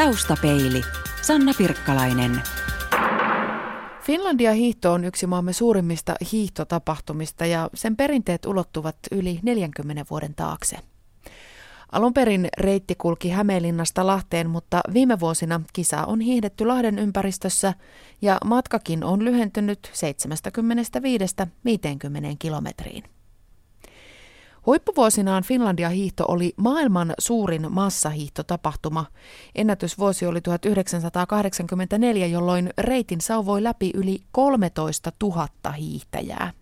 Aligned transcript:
Taustapeili. 0.00 0.82
Sanna 1.22 1.52
Pirkkalainen. 1.58 2.40
Finlandia 4.02 4.52
hiihto 4.52 4.92
on 4.92 5.04
yksi 5.04 5.26
maamme 5.26 5.52
suurimmista 5.52 6.14
hiihtotapahtumista 6.32 7.46
ja 7.46 7.70
sen 7.74 7.96
perinteet 7.96 8.46
ulottuvat 8.46 8.96
yli 9.10 9.40
40 9.42 10.04
vuoden 10.10 10.34
taakse. 10.34 10.76
Alun 11.92 12.14
perin 12.14 12.48
reitti 12.58 12.94
kulki 12.94 13.30
Hämeenlinnasta 13.30 14.06
Lahteen, 14.06 14.50
mutta 14.50 14.80
viime 14.94 15.20
vuosina 15.20 15.60
kisa 15.72 16.04
on 16.04 16.20
hiihdetty 16.20 16.66
Lahden 16.66 16.98
ympäristössä 16.98 17.74
ja 18.22 18.38
matkakin 18.44 19.04
on 19.04 19.24
lyhentynyt 19.24 19.92
75-50 22.32 22.36
kilometriin. 22.38 23.04
Huippuvuosinaan 24.66 25.42
Finlandia 25.42 25.88
hiihto 25.88 26.24
oli 26.28 26.54
maailman 26.56 27.14
suurin 27.18 27.72
massahiihtotapahtuma. 27.72 29.06
Ennätysvuosi 29.54 30.26
oli 30.26 30.40
1984, 30.40 32.26
jolloin 32.26 32.70
reitin 32.78 33.20
sauvoi 33.20 33.62
läpi 33.62 33.90
yli 33.94 34.18
13 34.32 35.12
000 35.22 35.48
hiihtäjää. 35.72 36.52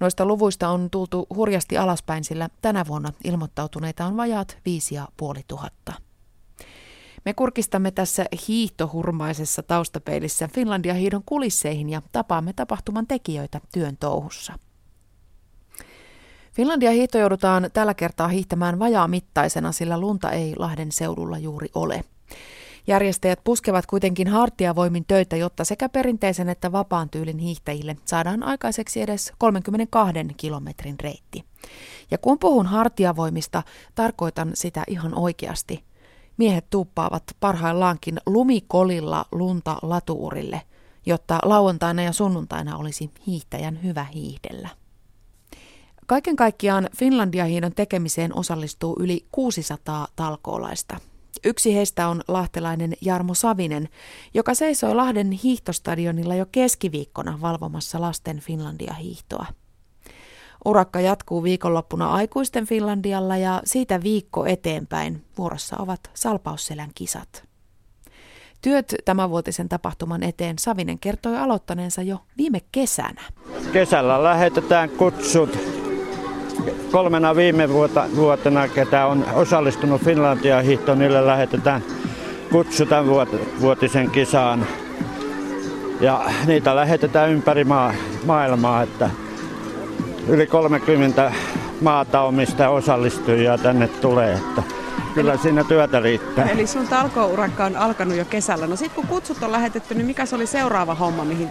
Noista 0.00 0.26
luvuista 0.26 0.68
on 0.68 0.90
tultu 0.90 1.26
hurjasti 1.34 1.78
alaspäin, 1.78 2.24
sillä 2.24 2.48
tänä 2.62 2.84
vuonna 2.88 3.12
ilmoittautuneita 3.24 4.06
on 4.06 4.16
vajaat 4.16 4.58
5500. 4.64 5.94
Me 7.24 7.34
kurkistamme 7.34 7.90
tässä 7.90 8.24
hiihtohurmaisessa 8.48 9.62
taustapeilissä 9.62 10.48
Finlandia 10.48 10.94
hiidon 10.94 11.22
kulisseihin 11.26 11.90
ja 11.90 12.02
tapaamme 12.12 12.52
tapahtuman 12.52 13.06
tekijöitä 13.06 13.60
työn 13.72 13.96
touhussa. 13.96 14.67
Finlandia 16.58 16.90
hiihto 16.90 17.18
joudutaan 17.18 17.70
tällä 17.72 17.94
kertaa 17.94 18.28
hiihtämään 18.28 18.78
vajaamittaisena, 18.78 19.72
sillä 19.72 20.00
lunta 20.00 20.30
ei 20.30 20.54
Lahden 20.56 20.92
seudulla 20.92 21.38
juuri 21.38 21.68
ole. 21.74 22.04
Järjestäjät 22.86 23.40
puskevat 23.44 23.86
kuitenkin 23.86 24.28
hartiavoimin 24.28 25.04
töitä, 25.08 25.36
jotta 25.36 25.64
sekä 25.64 25.88
perinteisen 25.88 26.48
että 26.48 26.72
vapaan 26.72 27.10
tyylin 27.10 27.38
hiihtäjille 27.38 27.96
saadaan 28.04 28.42
aikaiseksi 28.42 29.02
edes 29.02 29.32
32 29.38 30.14
kilometrin 30.36 31.00
reitti. 31.00 31.44
Ja 32.10 32.18
kun 32.18 32.38
puhun 32.38 32.66
hartiavoimista, 32.66 33.62
tarkoitan 33.94 34.50
sitä 34.54 34.84
ihan 34.86 35.18
oikeasti. 35.18 35.84
Miehet 36.36 36.70
tuuppaavat 36.70 37.22
parhaillaankin 37.40 38.20
lumikolilla 38.26 39.24
lunta 39.32 39.76
latuurille, 39.82 40.62
jotta 41.06 41.38
lauantaina 41.42 42.02
ja 42.02 42.12
sunnuntaina 42.12 42.76
olisi 42.76 43.10
hiihtäjän 43.26 43.82
hyvä 43.82 44.04
hiihdellä. 44.04 44.68
Kaiken 46.08 46.36
kaikkiaan 46.36 46.88
Finlandia-hiidon 46.96 47.74
tekemiseen 47.76 48.38
osallistuu 48.38 48.96
yli 49.00 49.26
600 49.32 50.08
talkoolaista. 50.16 50.96
Yksi 51.44 51.74
heistä 51.74 52.08
on 52.08 52.20
lahtelainen 52.28 52.92
Jarmo 53.00 53.34
Savinen, 53.34 53.88
joka 54.34 54.54
seisoi 54.54 54.94
Lahden 54.94 55.30
hiihtostadionilla 55.30 56.34
jo 56.34 56.46
keskiviikkona 56.52 57.38
valvomassa 57.40 58.00
lasten 58.00 58.40
Finlandia-hiihtoa. 58.40 59.46
Urakka 60.64 61.00
jatkuu 61.00 61.42
viikonloppuna 61.42 62.12
aikuisten 62.12 62.66
Finlandialla 62.66 63.36
ja 63.36 63.62
siitä 63.64 64.02
viikko 64.02 64.46
eteenpäin 64.46 65.24
vuorossa 65.38 65.76
ovat 65.78 66.10
Salpausselän 66.14 66.90
kisat. 66.94 67.48
Työt 68.62 68.94
tämänvuotisen 69.04 69.68
tapahtuman 69.68 70.22
eteen 70.22 70.58
Savinen 70.58 70.98
kertoi 70.98 71.36
aloittaneensa 71.36 72.02
jo 72.02 72.18
viime 72.38 72.60
kesänä. 72.72 73.22
Kesällä 73.72 74.24
lähetetään 74.24 74.90
kutsut 74.90 75.77
kolmena 76.92 77.36
viime 77.36 77.68
vuota, 77.68 78.04
vuotena, 78.16 78.68
ketä 78.68 79.06
on 79.06 79.24
osallistunut 79.34 80.04
Finlandia 80.04 80.62
hiihtoon, 80.62 80.98
niille 80.98 81.26
lähetetään 81.26 81.82
kutsu 82.52 82.86
tämän 82.86 83.06
vuotisen 83.60 84.10
kisaan. 84.10 84.66
Ja 86.00 86.20
niitä 86.46 86.76
lähetetään 86.76 87.30
ympäri 87.30 87.64
maa, 87.64 87.94
maailmaa, 88.26 88.82
että 88.82 89.10
yli 90.28 90.46
30 90.46 91.32
maata 91.80 92.20
omista 92.20 92.68
osallistujia 92.68 93.58
tänne 93.58 93.88
tulee. 93.88 94.32
Että 94.32 94.62
kyllä 95.18 95.36
siinä 95.36 95.64
työtä 95.64 96.00
riittää. 96.00 96.48
Eli 96.48 96.66
sun 96.66 96.88
talkourakka 96.88 97.64
on 97.64 97.76
alkanut 97.76 98.16
jo 98.16 98.24
kesällä. 98.24 98.66
No 98.66 98.76
sitten 98.76 98.94
kun 98.94 99.06
kutsut 99.06 99.42
on 99.42 99.52
lähetetty, 99.52 99.94
niin 99.94 100.06
mikä 100.06 100.26
se 100.26 100.36
oli 100.36 100.46
seuraava 100.46 100.94
homma, 100.94 101.24
mihin 101.24 101.50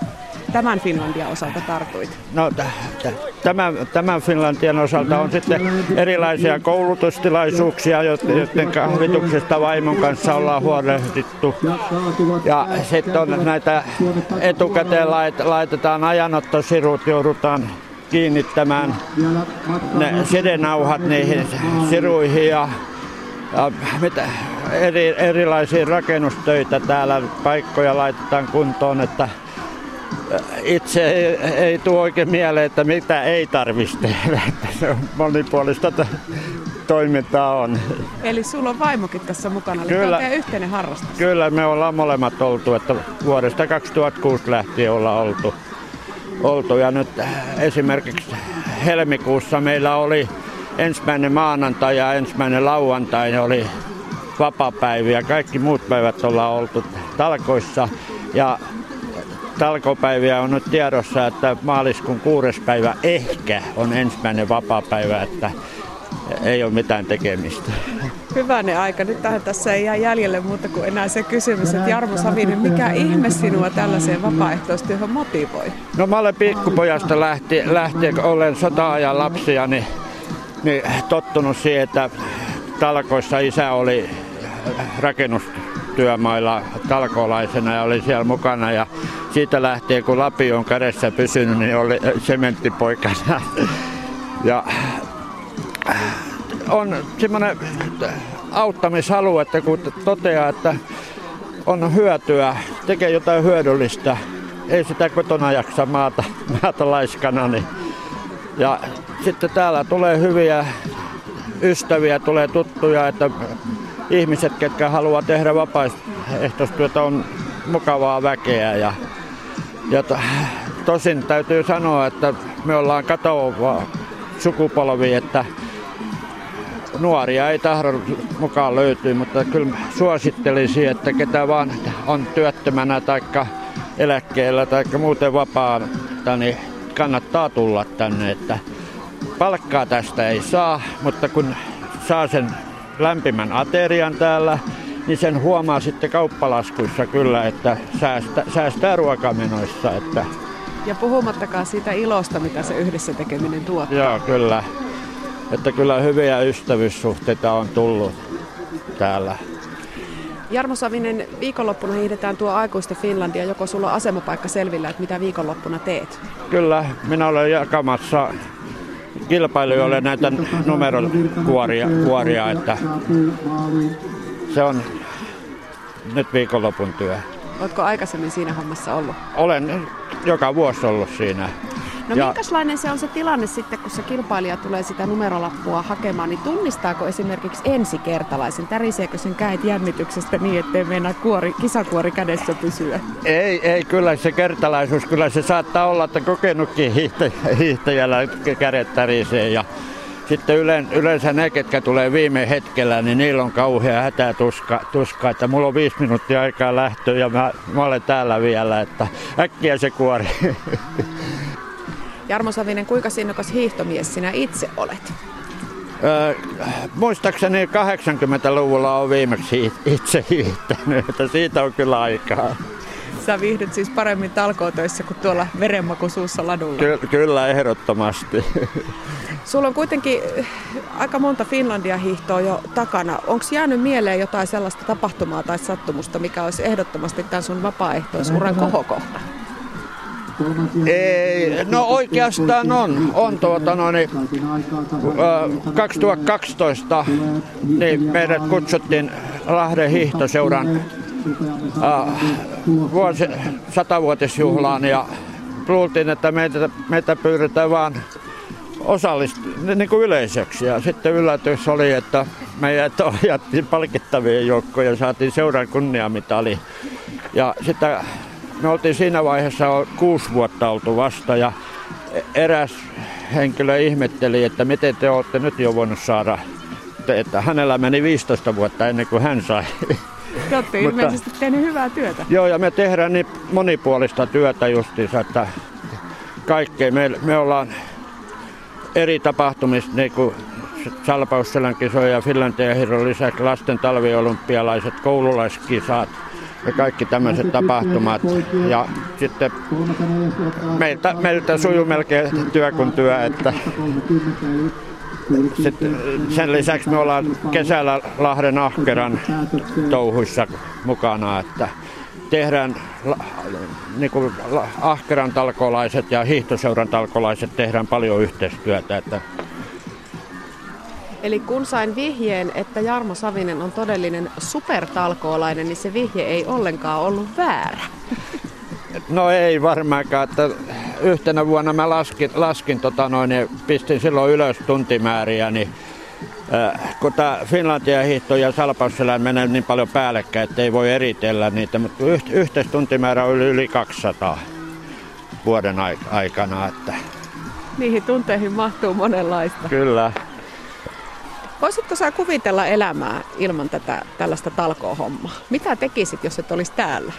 tämän 0.54 0.80
Finlandian 0.80 1.32
osalta 1.32 1.62
tartuit? 1.68 2.10
No 2.34 2.52
t- 2.52 3.04
t- 3.04 3.42
tämän, 3.44 3.88
tämän 3.94 4.22
Finlandian 4.22 4.80
osalta 4.80 5.20
on 5.20 5.32
sitten 5.32 5.62
erilaisia 5.96 6.60
koulutustilaisuuksia, 6.60 8.04
joiden 8.04 8.72
kahvituksesta 8.72 9.62
vaimon 9.62 9.96
kanssa 9.96 10.34
ollaan 10.34 10.62
huolehdittu. 10.62 11.56
Ja 12.46 12.68
sitten 12.90 13.18
on 13.22 13.46
näitä 13.46 13.84
etukäteen 14.40 15.12
lait, 15.12 15.40
laitetaan 15.40 16.04
ajanottosirut, 16.04 17.08
joudutaan 17.08 17.70
kiinnittämään 18.10 18.96
ne 19.94 20.14
sidenauhat 20.26 21.02
niihin 21.02 21.48
siruihin 21.90 22.48
ja 22.48 22.70
ja 23.54 23.72
mitä, 24.02 24.26
eri, 24.72 25.08
erilaisia 25.18 25.86
rakennustöitä 25.86 26.80
täällä, 26.80 27.22
paikkoja 27.44 27.98
laitetaan 27.98 28.48
kuntoon, 28.48 29.02
että 29.02 29.30
itse 30.64 31.10
ei, 31.10 31.36
ei 31.36 31.78
tule 31.78 32.00
oikein 32.00 32.30
mieleen, 32.30 32.66
että 32.66 32.84
mitä 32.84 33.24
ei 33.24 33.48
tarvitsisi 33.48 33.98
tehdä. 34.02 34.42
Että 34.48 34.68
se 34.80 34.90
on 34.90 34.98
monipuolista 35.16 35.92
toimintaa 36.88 37.56
on. 37.56 37.80
Eli 38.24 38.44
sulla 38.44 38.70
on 38.70 38.80
vaimokin 38.80 39.22
tässä 39.22 39.50
mukana, 39.50 39.82
eli 39.82 39.90
kyllä, 39.90 40.18
tämä 40.18 40.30
yhteinen 40.30 40.70
harrastus. 40.70 41.10
Kyllä, 41.18 41.50
me 41.50 41.66
ollaan 41.66 41.96
molemmat 41.96 42.42
oltu, 42.42 42.74
että 42.74 42.96
vuodesta 43.26 43.68
2006 43.68 44.44
lähtien 44.52 44.92
ollaan 44.92 45.28
oltu. 45.28 45.54
oltu. 46.44 46.78
Ja 46.78 46.92
nyt 46.92 47.08
esimerkiksi 47.60 48.36
helmikuussa 48.86 49.62
meillä 49.62 49.96
oli 49.96 50.30
ensimmäinen 50.78 51.32
maanantai 51.32 51.98
ja 51.98 52.14
ensimmäinen 52.14 52.66
lauantai 52.66 53.38
oli 53.38 53.68
vapapäiviä. 54.40 55.22
Kaikki 55.22 55.60
muut 55.60 55.90
päivät 55.90 56.24
ollaan 56.24 56.54
oltu 56.54 56.84
talkoissa. 57.18 57.90
Ja 58.34 58.60
talkopäiviä 59.60 60.42
on 60.42 60.52
nyt 60.52 60.64
tiedossa, 60.72 61.28
että 61.28 61.58
maaliskuun 61.62 62.20
kuudes 62.20 62.60
päivä 62.60 62.96
ehkä 63.04 63.62
on 63.76 63.94
ensimmäinen 63.94 64.50
vapaa-päivä, 64.50 65.22
että 65.22 65.52
ei 66.44 66.64
ole 66.64 66.72
mitään 66.72 67.06
tekemistä. 67.06 67.72
Hyvänen 68.36 68.80
aika. 68.80 69.04
Nyt 69.04 69.22
tähän 69.22 69.42
tässä 69.42 69.74
ei 69.74 69.86
jää 69.86 69.96
jäljelle 69.96 70.40
muuta 70.40 70.70
kuin 70.70 70.86
enää 70.86 71.08
se 71.08 71.24
kysymys, 71.24 71.74
että 71.74 71.90
Jarmo 71.90 72.18
Savinen, 72.18 72.60
mikä 72.60 72.92
ihme 72.92 73.30
sinua 73.30 73.70
tällaiseen 73.70 74.22
vapaaehtoistyöhön 74.22 75.10
motivoi? 75.10 75.72
No 75.98 76.08
mä 76.08 76.20
olen 76.20 76.36
pikkupojasta 76.36 77.20
lähtien, 77.20 77.74
lähtien 77.74 78.20
olen 78.20 78.56
sota-ajan 78.56 79.20
lapsia, 79.20 79.68
niin, 79.68 79.86
niin 80.68 80.84
tottunut 81.10 81.58
siihen, 81.58 81.84
että 81.84 82.10
talkoissa 82.80 83.40
isä 83.40 83.72
oli 83.72 84.10
rakennustyömailla 85.00 86.62
talkolaisena 86.90 87.74
ja 87.74 87.84
oli 87.84 88.02
siellä 88.02 88.24
mukana 88.24 88.72
ja 88.72 88.88
siitä 89.32 89.62
lähtien, 89.62 90.04
kun 90.04 90.20
Lapi 90.20 90.52
on 90.52 90.66
kädessä 90.66 91.12
pysynyt, 91.12 91.58
niin 91.58 91.78
oli 91.78 92.00
sementtipoikana. 92.20 93.42
Ja 94.44 94.64
on 96.70 96.96
semmoinen 97.18 97.58
auttamishalu, 98.52 99.40
että 99.40 99.62
kun 99.62 99.80
toteaa, 100.06 100.50
että 100.50 100.76
on 101.66 101.96
hyötyä, 101.96 102.56
tekee 102.86 103.10
jotain 103.10 103.44
hyödyllistä, 103.44 104.18
ei 104.70 104.84
sitä 104.84 105.10
kotona 105.10 105.52
jaksa 105.52 105.86
maata, 105.86 106.24
maata 106.62 106.92
laiskana. 106.92 107.48
Niin. 107.48 107.64
Ja 108.58 108.80
sitten 109.24 109.50
täällä 109.50 109.84
tulee 109.84 110.20
hyviä 110.20 110.66
ystäviä, 111.62 112.20
tulee 112.20 112.48
tuttuja, 112.48 113.08
että 113.08 113.30
ihmiset, 114.10 114.54
ketkä 114.60 114.90
haluaa 114.90 115.22
tehdä 115.22 115.56
vapaaehtoistyötä, 115.56 117.02
on 117.02 117.26
mukavaa 117.66 118.24
väkeä. 118.24 118.76
Ja 118.76 118.94
ja 119.90 120.04
to, 120.04 120.18
tosin 120.86 121.24
täytyy 121.24 121.64
sanoa, 121.64 122.08
että 122.08 122.34
me 122.66 122.76
ollaan 122.76 123.04
katoava 123.04 123.82
sukupolvi, 124.40 125.14
että 125.14 125.46
nuoria 127.00 127.50
ei 127.50 127.60
tahdon 127.60 128.04
mukaan 128.40 128.76
löytyy, 128.76 129.14
mutta 129.14 129.46
kyllä 129.46 129.78
suosittelisin, 129.98 130.90
että 130.90 131.14
ketä 131.14 131.48
vaan 131.48 131.72
on 132.08 132.28
työttömänä 132.36 133.02
tai 133.02 133.22
eläkkeellä 133.98 134.66
tai 134.66 134.84
muuten 134.98 135.34
vapaata, 135.34 136.38
niin 136.38 136.58
kannattaa 136.98 137.50
tulla 137.50 137.86
tänne. 137.86 138.32
Että 138.32 138.60
palkkaa 139.38 139.86
tästä 139.86 140.30
ei 140.30 140.42
saa, 140.42 140.82
mutta 141.02 141.30
kun 141.30 141.56
saa 142.08 142.28
sen 142.28 142.48
lämpimän 143.00 143.52
aterian 143.52 144.16
täällä, 144.16 144.60
niin 145.08 145.18
sen 145.18 145.42
huomaa 145.42 145.80
sitten 145.80 146.10
kauppalaskuissa 146.10 147.06
kyllä, 147.06 147.44
että 147.48 147.78
säästää, 148.00 148.44
säästää 148.54 148.96
ruokamenoissa. 148.96 149.92
Että 149.92 150.26
ja 150.86 150.96
puhumattakaan 150.96 151.66
siitä 151.66 151.92
ilosta, 151.92 152.40
mitä 152.40 152.64
se 152.64 152.78
yhdessä 152.78 153.14
tekeminen 153.14 153.66
tuottaa. 153.66 153.98
Joo, 153.98 154.20
kyllä. 154.20 154.64
Että 155.52 155.72
kyllä 155.72 156.00
hyviä 156.00 156.42
ystävyyssuhteita 156.42 157.52
on 157.52 157.70
tullut 157.70 158.14
täällä. 158.98 159.36
Jarmo 160.52 160.76
Savinen, 160.76 161.28
viikonloppuna 161.40 161.94
hiihdetään 161.94 162.38
tuo 162.38 162.52
aikuisten 162.52 162.98
Finlandia. 162.98 163.44
Joko 163.44 163.68
sulla 163.68 163.88
on 163.88 163.94
asemapaikka 163.94 164.48
selvillä, 164.48 164.90
että 164.90 165.02
mitä 165.02 165.20
viikonloppuna 165.20 165.80
teet? 165.80 166.20
Kyllä, 166.50 166.86
minä 167.08 167.28
olen 167.28 167.52
jakamassa 167.52 168.34
kilpailijoille 169.30 170.02
näitä 170.02 170.32
numerokuoria, 170.66 171.88
kuoria, 172.06 172.52
että 172.52 172.78
se 174.54 174.64
on 174.64 174.82
nyt 176.14 176.28
viikonlopun 176.34 176.94
työ. 176.94 177.18
Oletko 177.60 177.82
aikaisemmin 177.82 178.32
siinä 178.32 178.54
hommassa 178.54 178.94
ollut? 178.94 179.16
Olen 179.36 179.88
joka 180.26 180.56
vuosi 180.56 180.86
ollut 180.86 181.10
siinä. 181.18 181.50
No 182.08 182.16
ja... 182.16 182.34
minkälainen 182.36 182.78
se 182.78 182.92
on 182.92 183.00
se 183.00 183.08
tilanne 183.08 183.48
sitten, 183.48 183.80
kun 183.80 183.92
se 183.92 184.02
kilpailija 184.02 184.58
tulee 184.58 184.84
sitä 184.84 185.06
numerolappua 185.06 185.82
hakemaan, 185.82 186.30
niin 186.30 186.40
tunnistaako 186.40 187.08
esimerkiksi 187.08 187.62
ensikertalaisen? 187.66 188.68
Täriseekö 188.68 189.18
sen 189.18 189.36
käet 189.36 189.64
jännityksestä 189.64 190.38
niin, 190.38 190.60
ettei 190.60 190.84
mennä 190.84 191.14
kuori, 191.14 191.54
kisakuori 191.62 192.12
kädessä 192.12 192.54
pysyä? 192.54 193.00
Ei, 193.26 193.70
ei, 193.70 193.84
kyllä 193.84 194.16
se 194.16 194.32
kertalaisuus, 194.32 195.06
kyllä 195.06 195.30
se 195.30 195.42
saattaa 195.42 195.88
olla, 195.88 196.04
että 196.04 196.22
kokenutkin 196.22 196.94
hiihtäjällä 197.58 198.18
kädet 198.60 198.94
tärisee 198.94 199.50
ja 199.50 199.66
sitten 200.30 200.58
yleensä 200.92 201.34
ne, 201.34 201.50
ketkä 201.50 201.82
tulee 201.82 202.12
viime 202.12 202.50
hetkellä, 202.50 203.02
niin 203.02 203.18
niillä 203.18 203.44
on 203.44 203.52
kauhea 203.52 204.02
hätätuska, 204.02 204.82
tuska, 204.92 205.30
että 205.30 205.48
mulla 205.48 205.68
on 205.68 205.74
viisi 205.74 205.96
minuuttia 206.00 206.42
aikaa 206.42 206.76
lähtöä 206.76 207.14
ja 207.14 207.30
mä, 207.30 207.52
mä 207.74 207.86
olen 207.86 208.02
täällä 208.02 208.42
vielä, 208.42 208.82
että 208.82 209.08
äkkiä 209.40 209.78
se 209.78 209.90
kuori. 209.90 210.28
Jarmo 212.30 212.52
Savinen, 212.52 212.86
kuinka 212.86 213.10
sinnokas 213.10 213.54
hiihtomies 213.54 214.14
sinä 214.14 214.32
itse 214.34 214.70
olet? 214.78 215.14
Öö, 216.04 216.34
muistaakseni 216.96 217.66
80-luvulla 217.66 218.98
on 219.00 219.10
viimeksi 219.10 219.74
itse 219.86 220.26
hiihtänyt, 220.30 221.10
että 221.10 221.28
siitä 221.28 221.64
on 221.64 221.74
kyllä 221.74 222.02
aikaa. 222.02 222.56
Sä 223.26 223.40
viihdyt 223.40 223.74
siis 223.74 223.90
paremmin 223.90 224.32
talkootöissä 224.32 225.04
kuin 225.04 225.18
tuolla 225.18 225.48
verenmakuisuussa 225.60 226.48
ladulla. 226.48 226.80
Ky- 226.80 227.08
kyllä, 227.10 227.48
ehdottomasti. 227.48 228.46
Sulla 229.46 229.68
on 229.68 229.74
kuitenkin 229.74 230.22
aika 230.98 231.20
monta 231.20 231.46
Finlandia 231.46 231.98
hiihtoa 231.98 232.42
jo 232.42 232.62
takana. 232.76 233.20
Onko 233.28 233.46
jäänyt 233.52 233.82
mieleen 233.82 234.20
jotain 234.20 234.48
sellaista 234.48 234.86
tapahtumaa 234.86 235.44
tai 235.44 235.60
sattumusta, 235.60 236.20
mikä 236.20 236.44
olisi 236.44 236.66
ehdottomasti 236.66 237.24
tämän 237.24 237.44
sun 237.44 237.64
vapaaehtoisuran 237.64 238.56
kohokohta? 238.56 239.20
Ei, 240.86 241.66
no 241.66 241.84
oikeastaan 241.84 242.72
on. 242.72 243.12
On 243.14 243.40
tuota, 243.40 243.76
no, 243.76 243.92
niin, 243.92 244.10
2012 245.74 247.06
niin 247.78 248.04
meidät 248.04 248.48
kutsuttiin 248.50 249.12
Lahden 249.46 249.90
hiihtoseuran 249.90 250.82
äh, 251.84 252.14
vuosi, 252.92 253.26
satavuotisjuhlaan 253.70 254.86
ja 254.86 255.06
luultiin, 255.68 256.10
että 256.10 256.32
meitä, 256.32 256.70
meitä 256.90 257.16
pyydetään 257.16 257.70
vaan 257.70 257.94
osallist, 258.80 259.38
niin 259.76 259.90
kuin 259.90 260.04
yleiseksi. 260.04 260.66
Ja 260.66 260.82
sitten 260.82 261.14
yllätys 261.14 261.68
oli, 261.68 261.92
että 261.92 262.26
meidät 262.62 263.02
ohjattiin 263.02 263.66
palkittavien 263.66 264.48
joukkoja 264.48 264.90
ja 264.90 264.96
saatiin 264.96 265.32
seuran 265.32 265.68
kunniamitali. 265.68 266.60
Ja 267.34 267.56
sitten 267.66 267.98
me 268.62 268.68
oltiin 268.68 268.96
siinä 268.96 269.24
vaiheessa 269.24 269.86
kuusi 269.96 270.34
vuotta 270.34 270.70
oltu 270.70 270.96
vasta 270.96 271.38
ja 271.38 271.52
eräs 272.36 272.76
henkilö 273.36 273.78
ihmetteli, 273.78 274.44
että 274.44 274.66
miten 274.66 274.96
te 274.96 275.10
olette 275.10 275.40
nyt 275.40 275.60
jo 275.60 275.76
voinut 275.76 276.00
saada, 276.00 276.38
että 277.08 277.42
hänellä 277.42 277.78
meni 277.78 278.04
15 278.04 278.56
vuotta 278.56 278.88
ennen 278.88 279.08
kuin 279.08 279.24
hän 279.24 279.42
sai. 279.42 279.64
Te 280.50 280.56
olette 280.56 280.82
ilmeisesti 280.82 281.32
tehneet 281.40 281.64
hyvää 281.64 281.90
työtä. 281.90 282.26
Joo, 282.30 282.48
ja 282.48 282.60
me 282.60 282.72
tehdään 282.72 283.14
niin 283.14 283.28
monipuolista 283.52 284.28
työtä 284.28 284.68
justiinsa, 284.68 285.20
että 285.20 285.48
kaikkea. 286.46 286.92
Me, 286.92 287.12
me 287.22 287.38
ollaan 287.38 287.68
eri 288.96 289.20
tapahtumista, 289.20 289.92
niin 289.96 290.12
kuin 290.12 290.36
Salpausselän 291.06 291.76
kisoja 291.76 292.08
ja 292.08 292.22
Finlandia 292.22 292.70
lisäksi 293.04 293.44
lasten 293.44 293.80
talviolympialaiset, 293.80 294.94
koululaiskisat, 295.00 296.10
ja 296.68 296.74
kaikki 296.74 297.06
tämmöiset 297.06 297.52
tapahtumat. 297.52 298.22
Ja 298.70 298.86
sitten 299.20 299.52
meiltä, 300.78 301.14
meiltä 301.14 301.58
sujuu 301.58 301.86
melkein 301.86 302.52
työ 302.52 302.72
kuin 302.72 302.92
työ, 302.92 303.26
että 303.26 303.54
sitten 305.64 305.98
sen 306.30 306.52
lisäksi 306.52 306.90
me 306.90 306.98
ollaan 306.98 307.38
kesällä 307.52 308.00
Lahden 308.18 308.58
Ahkeran 308.58 309.20
touhuissa 309.90 310.48
mukana, 310.86 311.40
että 311.40 311.70
tehdään 312.30 312.76
niin 313.98 314.12
kuin 314.12 314.34
Ahkeran 314.82 315.32
talkolaiset 315.32 316.12
ja 316.12 316.24
hiihtoseuran 316.24 316.88
talkolaiset 316.88 317.56
tehdään 317.56 317.88
paljon 317.88 318.22
yhteistyötä. 318.22 318.98
Että 318.98 319.22
Eli 321.24 321.40
kun 321.40 321.66
sain 321.66 321.96
vihjeen, 321.96 322.52
että 322.56 322.80
Jarmo 322.80 323.16
Savinen 323.16 323.62
on 323.62 323.72
todellinen 323.72 324.32
supertalkoolainen, 324.38 325.68
niin 325.68 325.76
se 325.76 325.94
vihje 325.94 326.24
ei 326.24 326.46
ollenkaan 326.46 327.02
ollut 327.02 327.28
väärä. 327.38 327.86
No 329.10 329.30
ei 329.30 329.62
varmaankaan, 329.62 330.30
että 330.30 330.50
yhtenä 331.02 331.48
vuonna 331.48 331.74
mä 331.74 331.90
laskin, 331.90 332.32
laskin 332.36 332.80
tota 332.80 333.10
noin, 333.10 333.30
niin 333.30 333.50
pistin 333.68 334.00
silloin 334.00 334.34
ylös 334.34 334.58
tuntimääriä, 334.68 335.52
niin 335.52 335.70
äh, 336.54 336.98
kun 337.00 337.14
tämä 337.14 337.40
Finlandia 337.46 338.04
hiihto 338.04 338.36
ja 338.36 338.52
Salpausselän 338.52 339.22
menee 339.22 339.48
niin 339.48 339.64
paljon 339.64 339.88
päällekkäin, 339.88 340.50
että 340.50 340.62
ei 340.62 340.74
voi 340.74 340.92
eritellä 340.92 341.50
niitä, 341.50 341.80
mutta 341.80 342.06
yh, 342.06 342.24
yhteistuntimäärä 342.32 343.26
oli 343.26 343.44
yli 343.44 343.68
200 343.68 344.40
vuoden 345.46 345.76
aikana. 346.12 346.68
Että. 346.68 346.94
Niihin 347.78 348.04
tunteihin 348.04 348.52
mahtuu 348.52 348.94
monenlaista. 348.94 349.70
Kyllä. 349.70 350.12
Voisitko 351.62 351.96
sä 351.96 352.12
kuvitella 352.12 352.66
elämää 352.66 353.22
ilman 353.38 353.70
tätä 353.70 354.02
tällaista 354.18 354.52
talkoohommaa? 354.52 355.32
Mitä 355.50 355.76
tekisit, 355.76 356.24
jos 356.24 356.40
et 356.40 356.52
olisi 356.52 356.72
täällä? 356.76 357.14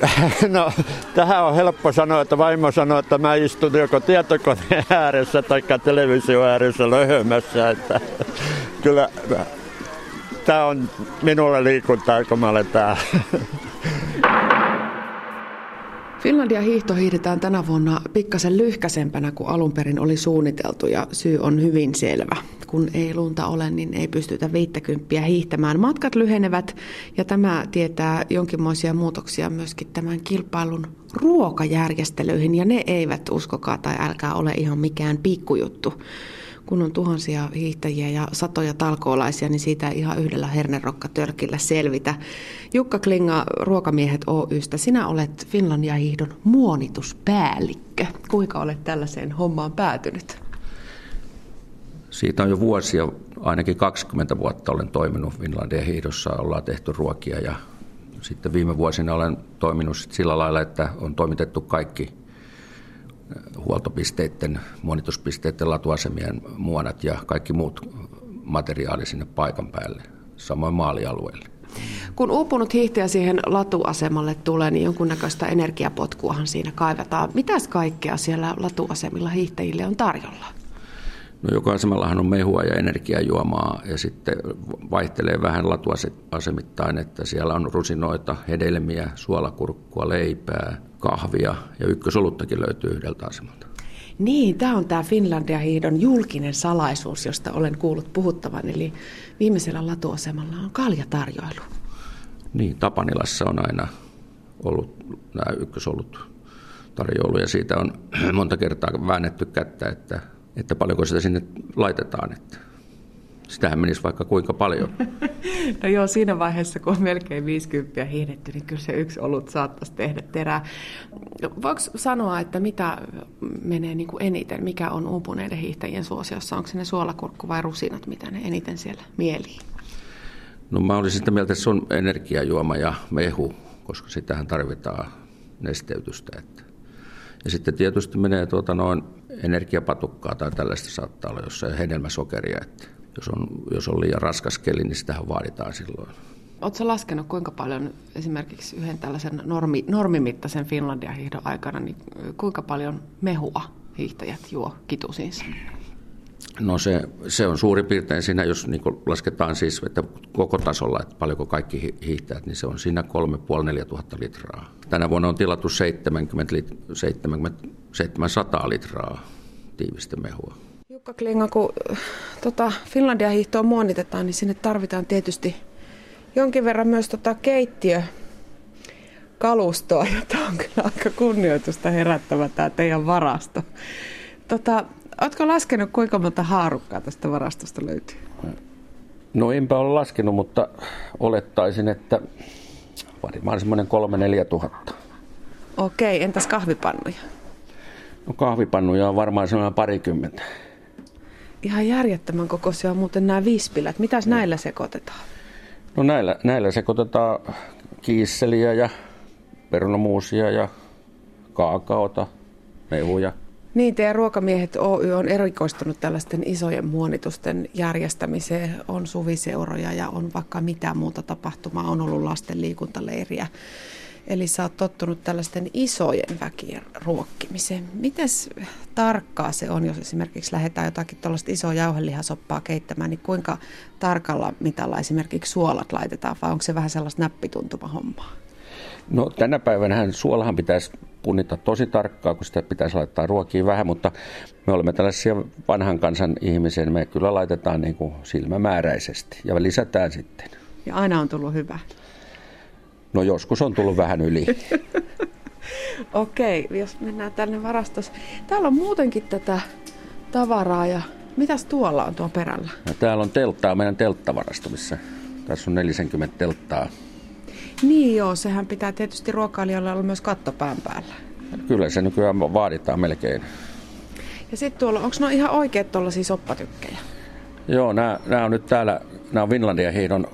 No, 0.48 0.72
tähän 1.14 1.44
on 1.44 1.54
helppo 1.54 1.92
sanoa, 1.92 2.20
että 2.20 2.38
vaimo 2.38 2.70
sanoo, 2.72 2.98
että 2.98 3.18
mä 3.18 3.34
istun 3.34 3.78
joko 3.78 4.00
tietokoneen 4.00 4.84
ääressä 4.90 5.42
tai 5.42 5.62
televisio 5.84 6.42
ääressä 6.42 6.90
löhömässä. 6.90 7.70
Että, 7.70 8.00
kyllä 8.82 9.08
tämä 10.44 10.64
on 10.66 10.90
minulle 11.22 11.64
liikuntaa, 11.64 12.24
kun 12.24 12.38
mä 12.38 12.48
olen 12.48 12.66
täällä. 12.66 13.02
Finlandia 16.20 16.60
hiihto 16.60 16.94
hiihdetään 16.94 17.40
tänä 17.40 17.66
vuonna 17.66 18.00
pikkasen 18.12 18.56
lyhkäsempänä 18.56 19.32
kuin 19.32 19.48
alun 19.48 19.72
perin 19.72 20.00
oli 20.00 20.16
suunniteltu 20.16 20.86
ja 20.86 21.06
syy 21.12 21.38
on 21.38 21.62
hyvin 21.62 21.94
selvä. 21.94 22.36
Kun 22.74 22.88
ei 22.94 23.14
lunta 23.14 23.46
ole, 23.46 23.70
niin 23.70 23.94
ei 23.94 24.08
pystytä 24.08 24.52
50 24.52 25.20
hiihtämään. 25.20 25.80
Matkat 25.80 26.14
lyhenevät 26.14 26.76
ja 27.16 27.24
tämä 27.24 27.64
tietää 27.70 28.24
jonkinmoisia 28.30 28.94
muutoksia 28.94 29.50
myöskin 29.50 29.88
tämän 29.92 30.20
kilpailun 30.20 30.86
ruokajärjestelyihin 31.12 32.54
ja 32.54 32.64
ne 32.64 32.84
eivät 32.86 33.28
uskokaa 33.30 33.78
tai 33.78 33.94
älkää 33.98 34.34
ole 34.34 34.52
ihan 34.56 34.78
mikään 34.78 35.18
pikkujuttu 35.18 35.92
kun 36.66 36.82
on 36.82 36.92
tuhansia 36.92 37.48
hiihtäjiä 37.54 38.08
ja 38.08 38.28
satoja 38.32 38.74
talkoolaisia, 38.74 39.48
niin 39.48 39.60
siitä 39.60 39.88
ei 39.88 39.98
ihan 39.98 40.18
yhdellä 40.18 40.46
hernerokkatölkillä 40.46 41.58
selvitä. 41.58 42.14
Jukka 42.74 42.98
Klinga 42.98 43.44
Ruokamiehet 43.60 44.20
Oystä, 44.26 44.76
sinä 44.76 45.08
olet 45.08 45.46
Finlandia 45.46 45.94
hiihdon 45.94 46.34
muonituspäällikkö. 46.44 48.06
Kuinka 48.30 48.58
olet 48.60 48.84
tällaiseen 48.84 49.32
hommaan 49.32 49.72
päätynyt? 49.72 50.43
Siitä 52.14 52.42
on 52.42 52.50
jo 52.50 52.60
vuosia, 52.60 53.08
ainakin 53.40 53.76
20 53.76 54.38
vuotta 54.38 54.72
olen 54.72 54.88
toiminut 54.88 55.34
Finlandia 55.38 55.82
hiihdossa, 55.82 56.30
ollaan 56.30 56.62
tehty 56.62 56.92
ruokia 56.92 57.40
ja 57.40 57.54
sitten 58.20 58.52
viime 58.52 58.78
vuosina 58.78 59.14
olen 59.14 59.36
toiminut 59.58 59.96
sillä 59.96 60.38
lailla, 60.38 60.60
että 60.60 60.88
on 61.00 61.14
toimitettu 61.14 61.60
kaikki 61.60 62.08
huoltopisteiden, 63.64 64.60
monituspisteiden, 64.82 65.70
latuasemien 65.70 66.40
muonat 66.56 67.04
ja 67.04 67.18
kaikki 67.26 67.52
muut 67.52 67.80
materiaali 68.44 69.06
sinne 69.06 69.24
paikan 69.24 69.66
päälle, 69.66 70.02
samoin 70.36 70.74
maalialueelle. 70.74 71.46
Kun 72.16 72.30
uupunut 72.30 72.74
hiihtäjä 72.74 73.08
siihen 73.08 73.40
latuasemalle 73.46 74.34
tulee, 74.34 74.70
niin 74.70 74.84
jonkunnäköistä 74.84 75.46
energiapotkuahan 75.46 76.46
siinä 76.46 76.72
kaivataan. 76.74 77.30
Mitäs 77.34 77.68
kaikkea 77.68 78.16
siellä 78.16 78.54
latuasemilla 78.56 79.28
hiihtäjille 79.28 79.86
on 79.86 79.96
tarjolla? 79.96 80.63
No 81.44 81.54
jokaisemallahan 81.54 82.18
on 82.18 82.26
mehua 82.26 82.62
ja 82.62 82.74
energiajuomaa 82.74 83.82
ja 83.84 83.98
sitten 83.98 84.34
vaihtelee 84.90 85.42
vähän 85.42 85.70
latuasemittain, 85.70 86.98
että 86.98 87.26
siellä 87.26 87.54
on 87.54 87.68
rusinoita, 87.72 88.36
hedelmiä, 88.48 89.10
suolakurkkua, 89.14 90.08
leipää, 90.08 90.80
kahvia 90.98 91.54
ja 91.80 91.86
ykkösoluttakin 91.86 92.60
löytyy 92.60 92.90
yhdeltä 92.90 93.26
asemalta. 93.26 93.66
Niin, 94.18 94.58
tämä 94.58 94.76
on 94.76 94.88
tämä 94.88 95.02
Finlandia 95.02 95.58
hiidon 95.58 96.00
julkinen 96.00 96.54
salaisuus, 96.54 97.26
josta 97.26 97.52
olen 97.52 97.78
kuullut 97.78 98.12
puhuttavan. 98.12 98.68
Eli 98.68 98.92
viimeisellä 99.40 99.86
latuasemalla 99.86 100.56
on 100.64 100.70
kaljatarjoilu. 100.70 101.60
Niin, 102.54 102.76
Tapanilassa 102.76 103.44
on 103.48 103.66
aina 103.66 103.88
ollut 104.64 104.96
nämä 105.34 105.56
ykkösolut 105.60 106.34
tarjoulu 106.94 107.38
ja 107.38 107.48
siitä 107.48 107.76
on 107.76 107.92
monta 108.32 108.56
kertaa 108.56 108.90
väännetty 109.06 109.44
kättä, 109.44 109.88
että, 109.88 110.20
että 110.56 110.74
paljonko 110.74 111.04
sitä 111.04 111.20
sinne 111.20 111.42
laitetaan. 111.76 112.32
Että 112.32 112.58
sitähän 113.48 113.78
menisi 113.78 114.02
vaikka 114.02 114.24
kuinka 114.24 114.52
paljon. 114.52 114.90
No 115.82 115.88
joo, 115.88 116.06
siinä 116.06 116.38
vaiheessa, 116.38 116.80
kun 116.80 116.96
on 116.96 117.02
melkein 117.02 117.46
50 117.46 118.04
hiihdetty, 118.04 118.52
niin 118.52 118.64
kyllä 118.64 118.82
se 118.82 118.92
yksi 118.92 119.20
olut 119.20 119.48
saattaisi 119.48 119.92
tehdä 119.92 120.22
terää. 120.32 120.64
Voiko 121.62 121.80
sanoa, 121.94 122.40
että 122.40 122.60
mitä 122.60 122.98
menee 123.62 123.94
niin 123.94 124.06
kuin 124.06 124.22
eniten, 124.22 124.64
mikä 124.64 124.90
on 124.90 125.06
uupuneiden 125.06 125.58
hiihtäjien 125.58 126.04
suosiossa? 126.04 126.56
Onko 126.56 126.68
se 126.68 126.78
ne 126.78 126.84
suolakurkku 126.84 127.48
vai 127.48 127.62
rusinat, 127.62 128.06
mitä 128.06 128.30
ne 128.30 128.40
eniten 128.44 128.78
siellä 128.78 129.02
mieliin? 129.16 129.60
No 130.70 130.80
mä 130.80 130.96
olisin 130.96 131.18
sitä 131.18 131.30
mieltä, 131.30 131.52
että 131.52 131.62
se 131.62 131.70
on 131.70 131.86
energiajuoma 131.90 132.76
ja 132.76 132.94
mehu, 133.10 133.54
koska 133.84 134.08
sitähän 134.08 134.46
tarvitaan 134.46 135.12
nesteytystä. 135.60 136.38
Että. 136.38 136.62
Ja 137.44 137.50
sitten 137.50 137.74
tietysti 137.74 138.18
menee 138.18 138.46
tuota 138.46 138.74
noin 138.74 139.02
energiapatukkaa 139.42 140.34
tai 140.34 140.50
tällaista 140.50 140.90
saattaa 140.90 141.30
olla 141.30 141.40
jossain 141.40 141.78
hedelmäsokeria, 141.78 142.58
että 142.62 142.84
jos 143.16 143.28
on, 143.28 143.46
jos 143.70 143.88
on 143.88 144.00
liian 144.00 144.22
raskas 144.22 144.58
keli, 144.58 144.84
niin 144.84 144.94
sitähän 144.94 145.28
vaaditaan 145.28 145.72
silloin. 145.72 146.10
Oletko 146.60 146.86
laskenut, 146.88 147.26
kuinka 147.26 147.50
paljon 147.50 147.90
esimerkiksi 148.14 148.76
yhden 148.76 148.98
tällaisen 148.98 149.42
normi, 149.44 149.84
normimittaisen 149.88 150.66
Finlandia-hiihdon 150.66 151.42
aikana, 151.44 151.80
niin 151.80 151.96
kuinka 152.36 152.62
paljon 152.62 153.02
mehua 153.20 153.62
hiihtäjät 153.98 154.52
juo 154.52 154.74
kitusiinsa? 154.86 155.44
No 156.60 156.78
se, 156.78 157.02
se 157.28 157.46
on 157.46 157.58
suurin 157.58 157.86
piirtein 157.86 158.22
siinä, 158.22 158.44
jos 158.44 158.66
niin 158.66 158.82
lasketaan 159.06 159.56
siis 159.56 159.82
että 159.86 160.02
koko 160.32 160.58
tasolla, 160.58 161.00
että 161.02 161.14
paljonko 161.18 161.46
kaikki 161.46 161.94
hiihtäjät, 162.06 162.46
niin 162.46 162.56
se 162.56 162.66
on 162.66 162.78
siinä 162.78 163.02
3,5-4 163.80 163.84
tuhatta 163.84 164.16
litraa. 164.20 164.70
Tänä 164.88 165.10
vuonna 165.10 165.28
on 165.28 165.34
tilattu 165.34 165.68
70, 165.68 166.54
70 166.92 167.68
700 167.92 168.68
litraa 168.68 169.28
tiivistä 169.76 170.16
mehua. 170.16 170.54
Jukka 170.88 171.14
Klinga, 171.14 171.48
kun 171.48 171.72
tota, 172.42 172.72
Finlandia 172.84 173.30
hiihtoa 173.30 173.62
muonitetaan, 173.62 174.26
niin 174.26 174.34
sinne 174.34 174.54
tarvitaan 174.54 175.06
tietysti 175.06 175.56
jonkin 176.36 176.64
verran 176.64 176.88
myös 176.88 177.08
tota 177.08 177.34
keittiö 177.34 178.02
kalustoa, 179.38 180.06
jota 180.14 180.38
on 180.48 180.56
kyllä 180.56 180.90
aika 180.96 181.10
kunnioitusta 181.10 181.90
herättävä 181.90 182.48
tämä 182.48 182.70
teidän 182.70 183.06
varasto. 183.06 183.62
Tota, 184.48 184.84
Oletko 185.20 185.48
laskenut, 185.48 185.90
kuinka 185.92 186.18
monta 186.18 186.42
haarukkaa 186.42 187.00
tästä 187.00 187.30
varastosta 187.30 187.86
löytyy? 187.86 188.16
No 189.34 189.52
enpä 189.52 189.78
ole 189.78 189.94
laskenut, 189.94 190.34
mutta 190.34 190.68
olettaisin, 191.20 191.88
että 191.88 192.20
varmaan 193.22 193.60
semmoinen 193.60 193.86
kolme 193.86 194.16
neljä 194.18 194.44
tuhatta. 194.44 194.94
Okei, 195.76 196.22
entäs 196.22 196.46
kahvipannuja? 196.46 197.16
No 198.26 198.32
kahvipannuja 198.32 199.08
on 199.08 199.16
varmaan 199.16 199.48
semmoinen 199.48 199.74
parikymmentä. 199.74 200.42
Ihan 201.62 201.88
järjettömän 201.88 202.48
kokoisia 202.48 202.90
on 202.90 202.96
muuten 202.96 203.26
nämä 203.26 203.44
vispilät. 203.44 203.98
Mitäs 203.98 204.26
no. 204.26 204.36
näillä 204.36 204.56
sekoitetaan? 204.56 205.18
No 205.96 206.02
näillä, 206.02 206.36
näillä 206.44 206.70
sekoitetaan 206.70 207.38
kiisseliä 208.02 208.72
ja 208.72 208.88
perunamuusia 209.70 210.50
ja 210.50 210.68
kaakaota, 211.52 212.26
mehuja. 212.90 213.32
Niin, 213.74 213.94
teidän 213.94 214.14
Ruokamiehet 214.14 214.76
Oy 214.76 215.12
on 215.12 215.28
erikoistunut 215.28 216.00
tällaisten 216.00 216.42
isojen 216.46 216.86
muonitusten 216.86 217.68
järjestämiseen. 217.74 218.74
On 218.88 219.06
suviseuroja 219.06 219.92
ja 219.92 220.08
on 220.08 220.30
vaikka 220.34 220.60
mitä 220.60 220.94
muuta 220.94 221.22
tapahtumaa. 221.22 221.90
On 221.90 222.00
ollut 222.00 222.22
lasten 222.22 222.60
liikuntaleiriä. 222.60 223.46
Eli 224.26 224.46
sä 224.46 224.62
oot 224.62 224.76
tottunut 224.76 225.24
tällaisten 225.24 225.70
isojen 225.72 226.40
väkien 226.40 226.82
ruokkimiseen. 227.04 227.84
Miten 227.94 228.28
tarkkaa 228.94 229.52
se 229.52 229.70
on, 229.70 229.86
jos 229.86 229.98
esimerkiksi 229.98 230.52
lähdetään 230.52 230.84
jotakin 230.84 231.18
tuollaista 231.20 231.52
isoa 231.52 231.74
jauhelihasoppaa 231.74 232.60
keittämään, 232.60 233.10
niin 233.10 233.20
kuinka 233.22 233.58
tarkalla 233.98 234.52
mitalla 234.60 234.98
esimerkiksi 234.98 235.52
suolat 235.52 235.92
laitetaan, 235.92 236.36
vai 236.42 236.50
onko 236.50 236.62
se 236.62 236.74
vähän 236.74 236.90
sellaista 236.90 237.22
näppituntuma 237.22 237.88
hommaa? 237.88 238.32
No 239.10 239.30
tänä 239.30 239.58
päivänä 239.58 240.12
suolahan 240.12 240.56
pitäisi 240.56 240.90
punnita 241.24 241.56
tosi 241.56 241.86
tarkkaa, 241.86 242.34
kun 242.34 242.44
sitä 242.44 242.62
pitäisi 242.62 242.96
laittaa 242.96 243.26
ruokiin 243.26 243.66
vähän, 243.66 243.86
mutta 243.86 244.12
me 244.66 244.72
olemme 244.72 244.92
tällaisia 244.92 245.36
vanhan 245.68 245.98
kansan 245.98 246.32
ihmisiä, 246.40 246.84
niin 246.84 246.92
me 246.92 247.06
kyllä 247.06 247.34
laitetaan 247.34 247.80
niin 247.80 247.94
kuin 247.94 248.14
silmämääräisesti 248.22 249.40
ja 249.44 249.62
lisätään 249.62 250.12
sitten. 250.12 250.50
Ja 250.86 250.94
aina 250.94 251.20
on 251.20 251.28
tullut 251.28 251.52
hyvä? 251.52 251.78
No 253.12 253.22
joskus 253.22 253.62
on 253.62 253.74
tullut 253.74 253.96
vähän 253.96 254.20
yli. 254.20 254.46
Okei, 256.12 256.66
jos 256.70 257.00
mennään 257.00 257.32
tänne 257.32 257.62
varastossa. 257.62 258.12
Täällä 258.46 258.68
on 258.68 258.74
muutenkin 258.74 259.22
tätä 259.22 259.60
tavaraa 260.32 260.86
ja 260.86 261.02
mitäs 261.36 261.64
tuolla 261.64 262.04
on 262.04 262.14
tuo 262.14 262.28
perällä? 262.28 262.70
No, 262.88 262.94
täällä 263.00 263.22
on 263.22 263.30
telttaa, 263.30 263.74
meidän 263.74 263.96
telttavarasto, 263.96 264.68
missä 264.68 264.98
tässä 265.46 265.70
on 265.70 265.74
40 265.74 266.38
telttaa. 266.38 266.88
Niin 267.82 268.16
joo, 268.16 268.34
sehän 268.36 268.66
pitää 268.66 268.92
tietysti 268.92 269.32
ruokailijoilla 269.32 269.92
olla 269.92 270.02
myös 270.02 270.20
katto 270.20 270.52
pään 270.52 270.76
päällä. 270.84 271.14
Kyllä 271.68 271.90
se 271.90 272.02
nykyään 272.02 272.40
vaaditaan 272.40 273.00
melkein. 273.00 273.42
Ja 274.50 274.56
sitten 274.56 274.78
tuolla, 274.78 275.00
onko 275.00 275.16
ne 275.20 275.34
ihan 275.34 275.50
oikeat 275.50 275.92
tuollaisia 275.92 276.24
soppatykkejä? 276.24 276.98
Joo, 277.68 277.92
nämä, 277.92 278.18
on 278.44 278.50
nyt 278.50 278.66
täällä, 278.66 279.00
nämä 279.32 279.42
on 279.42 279.50
Vinlandia 279.50 279.92
hiidon 279.92 280.26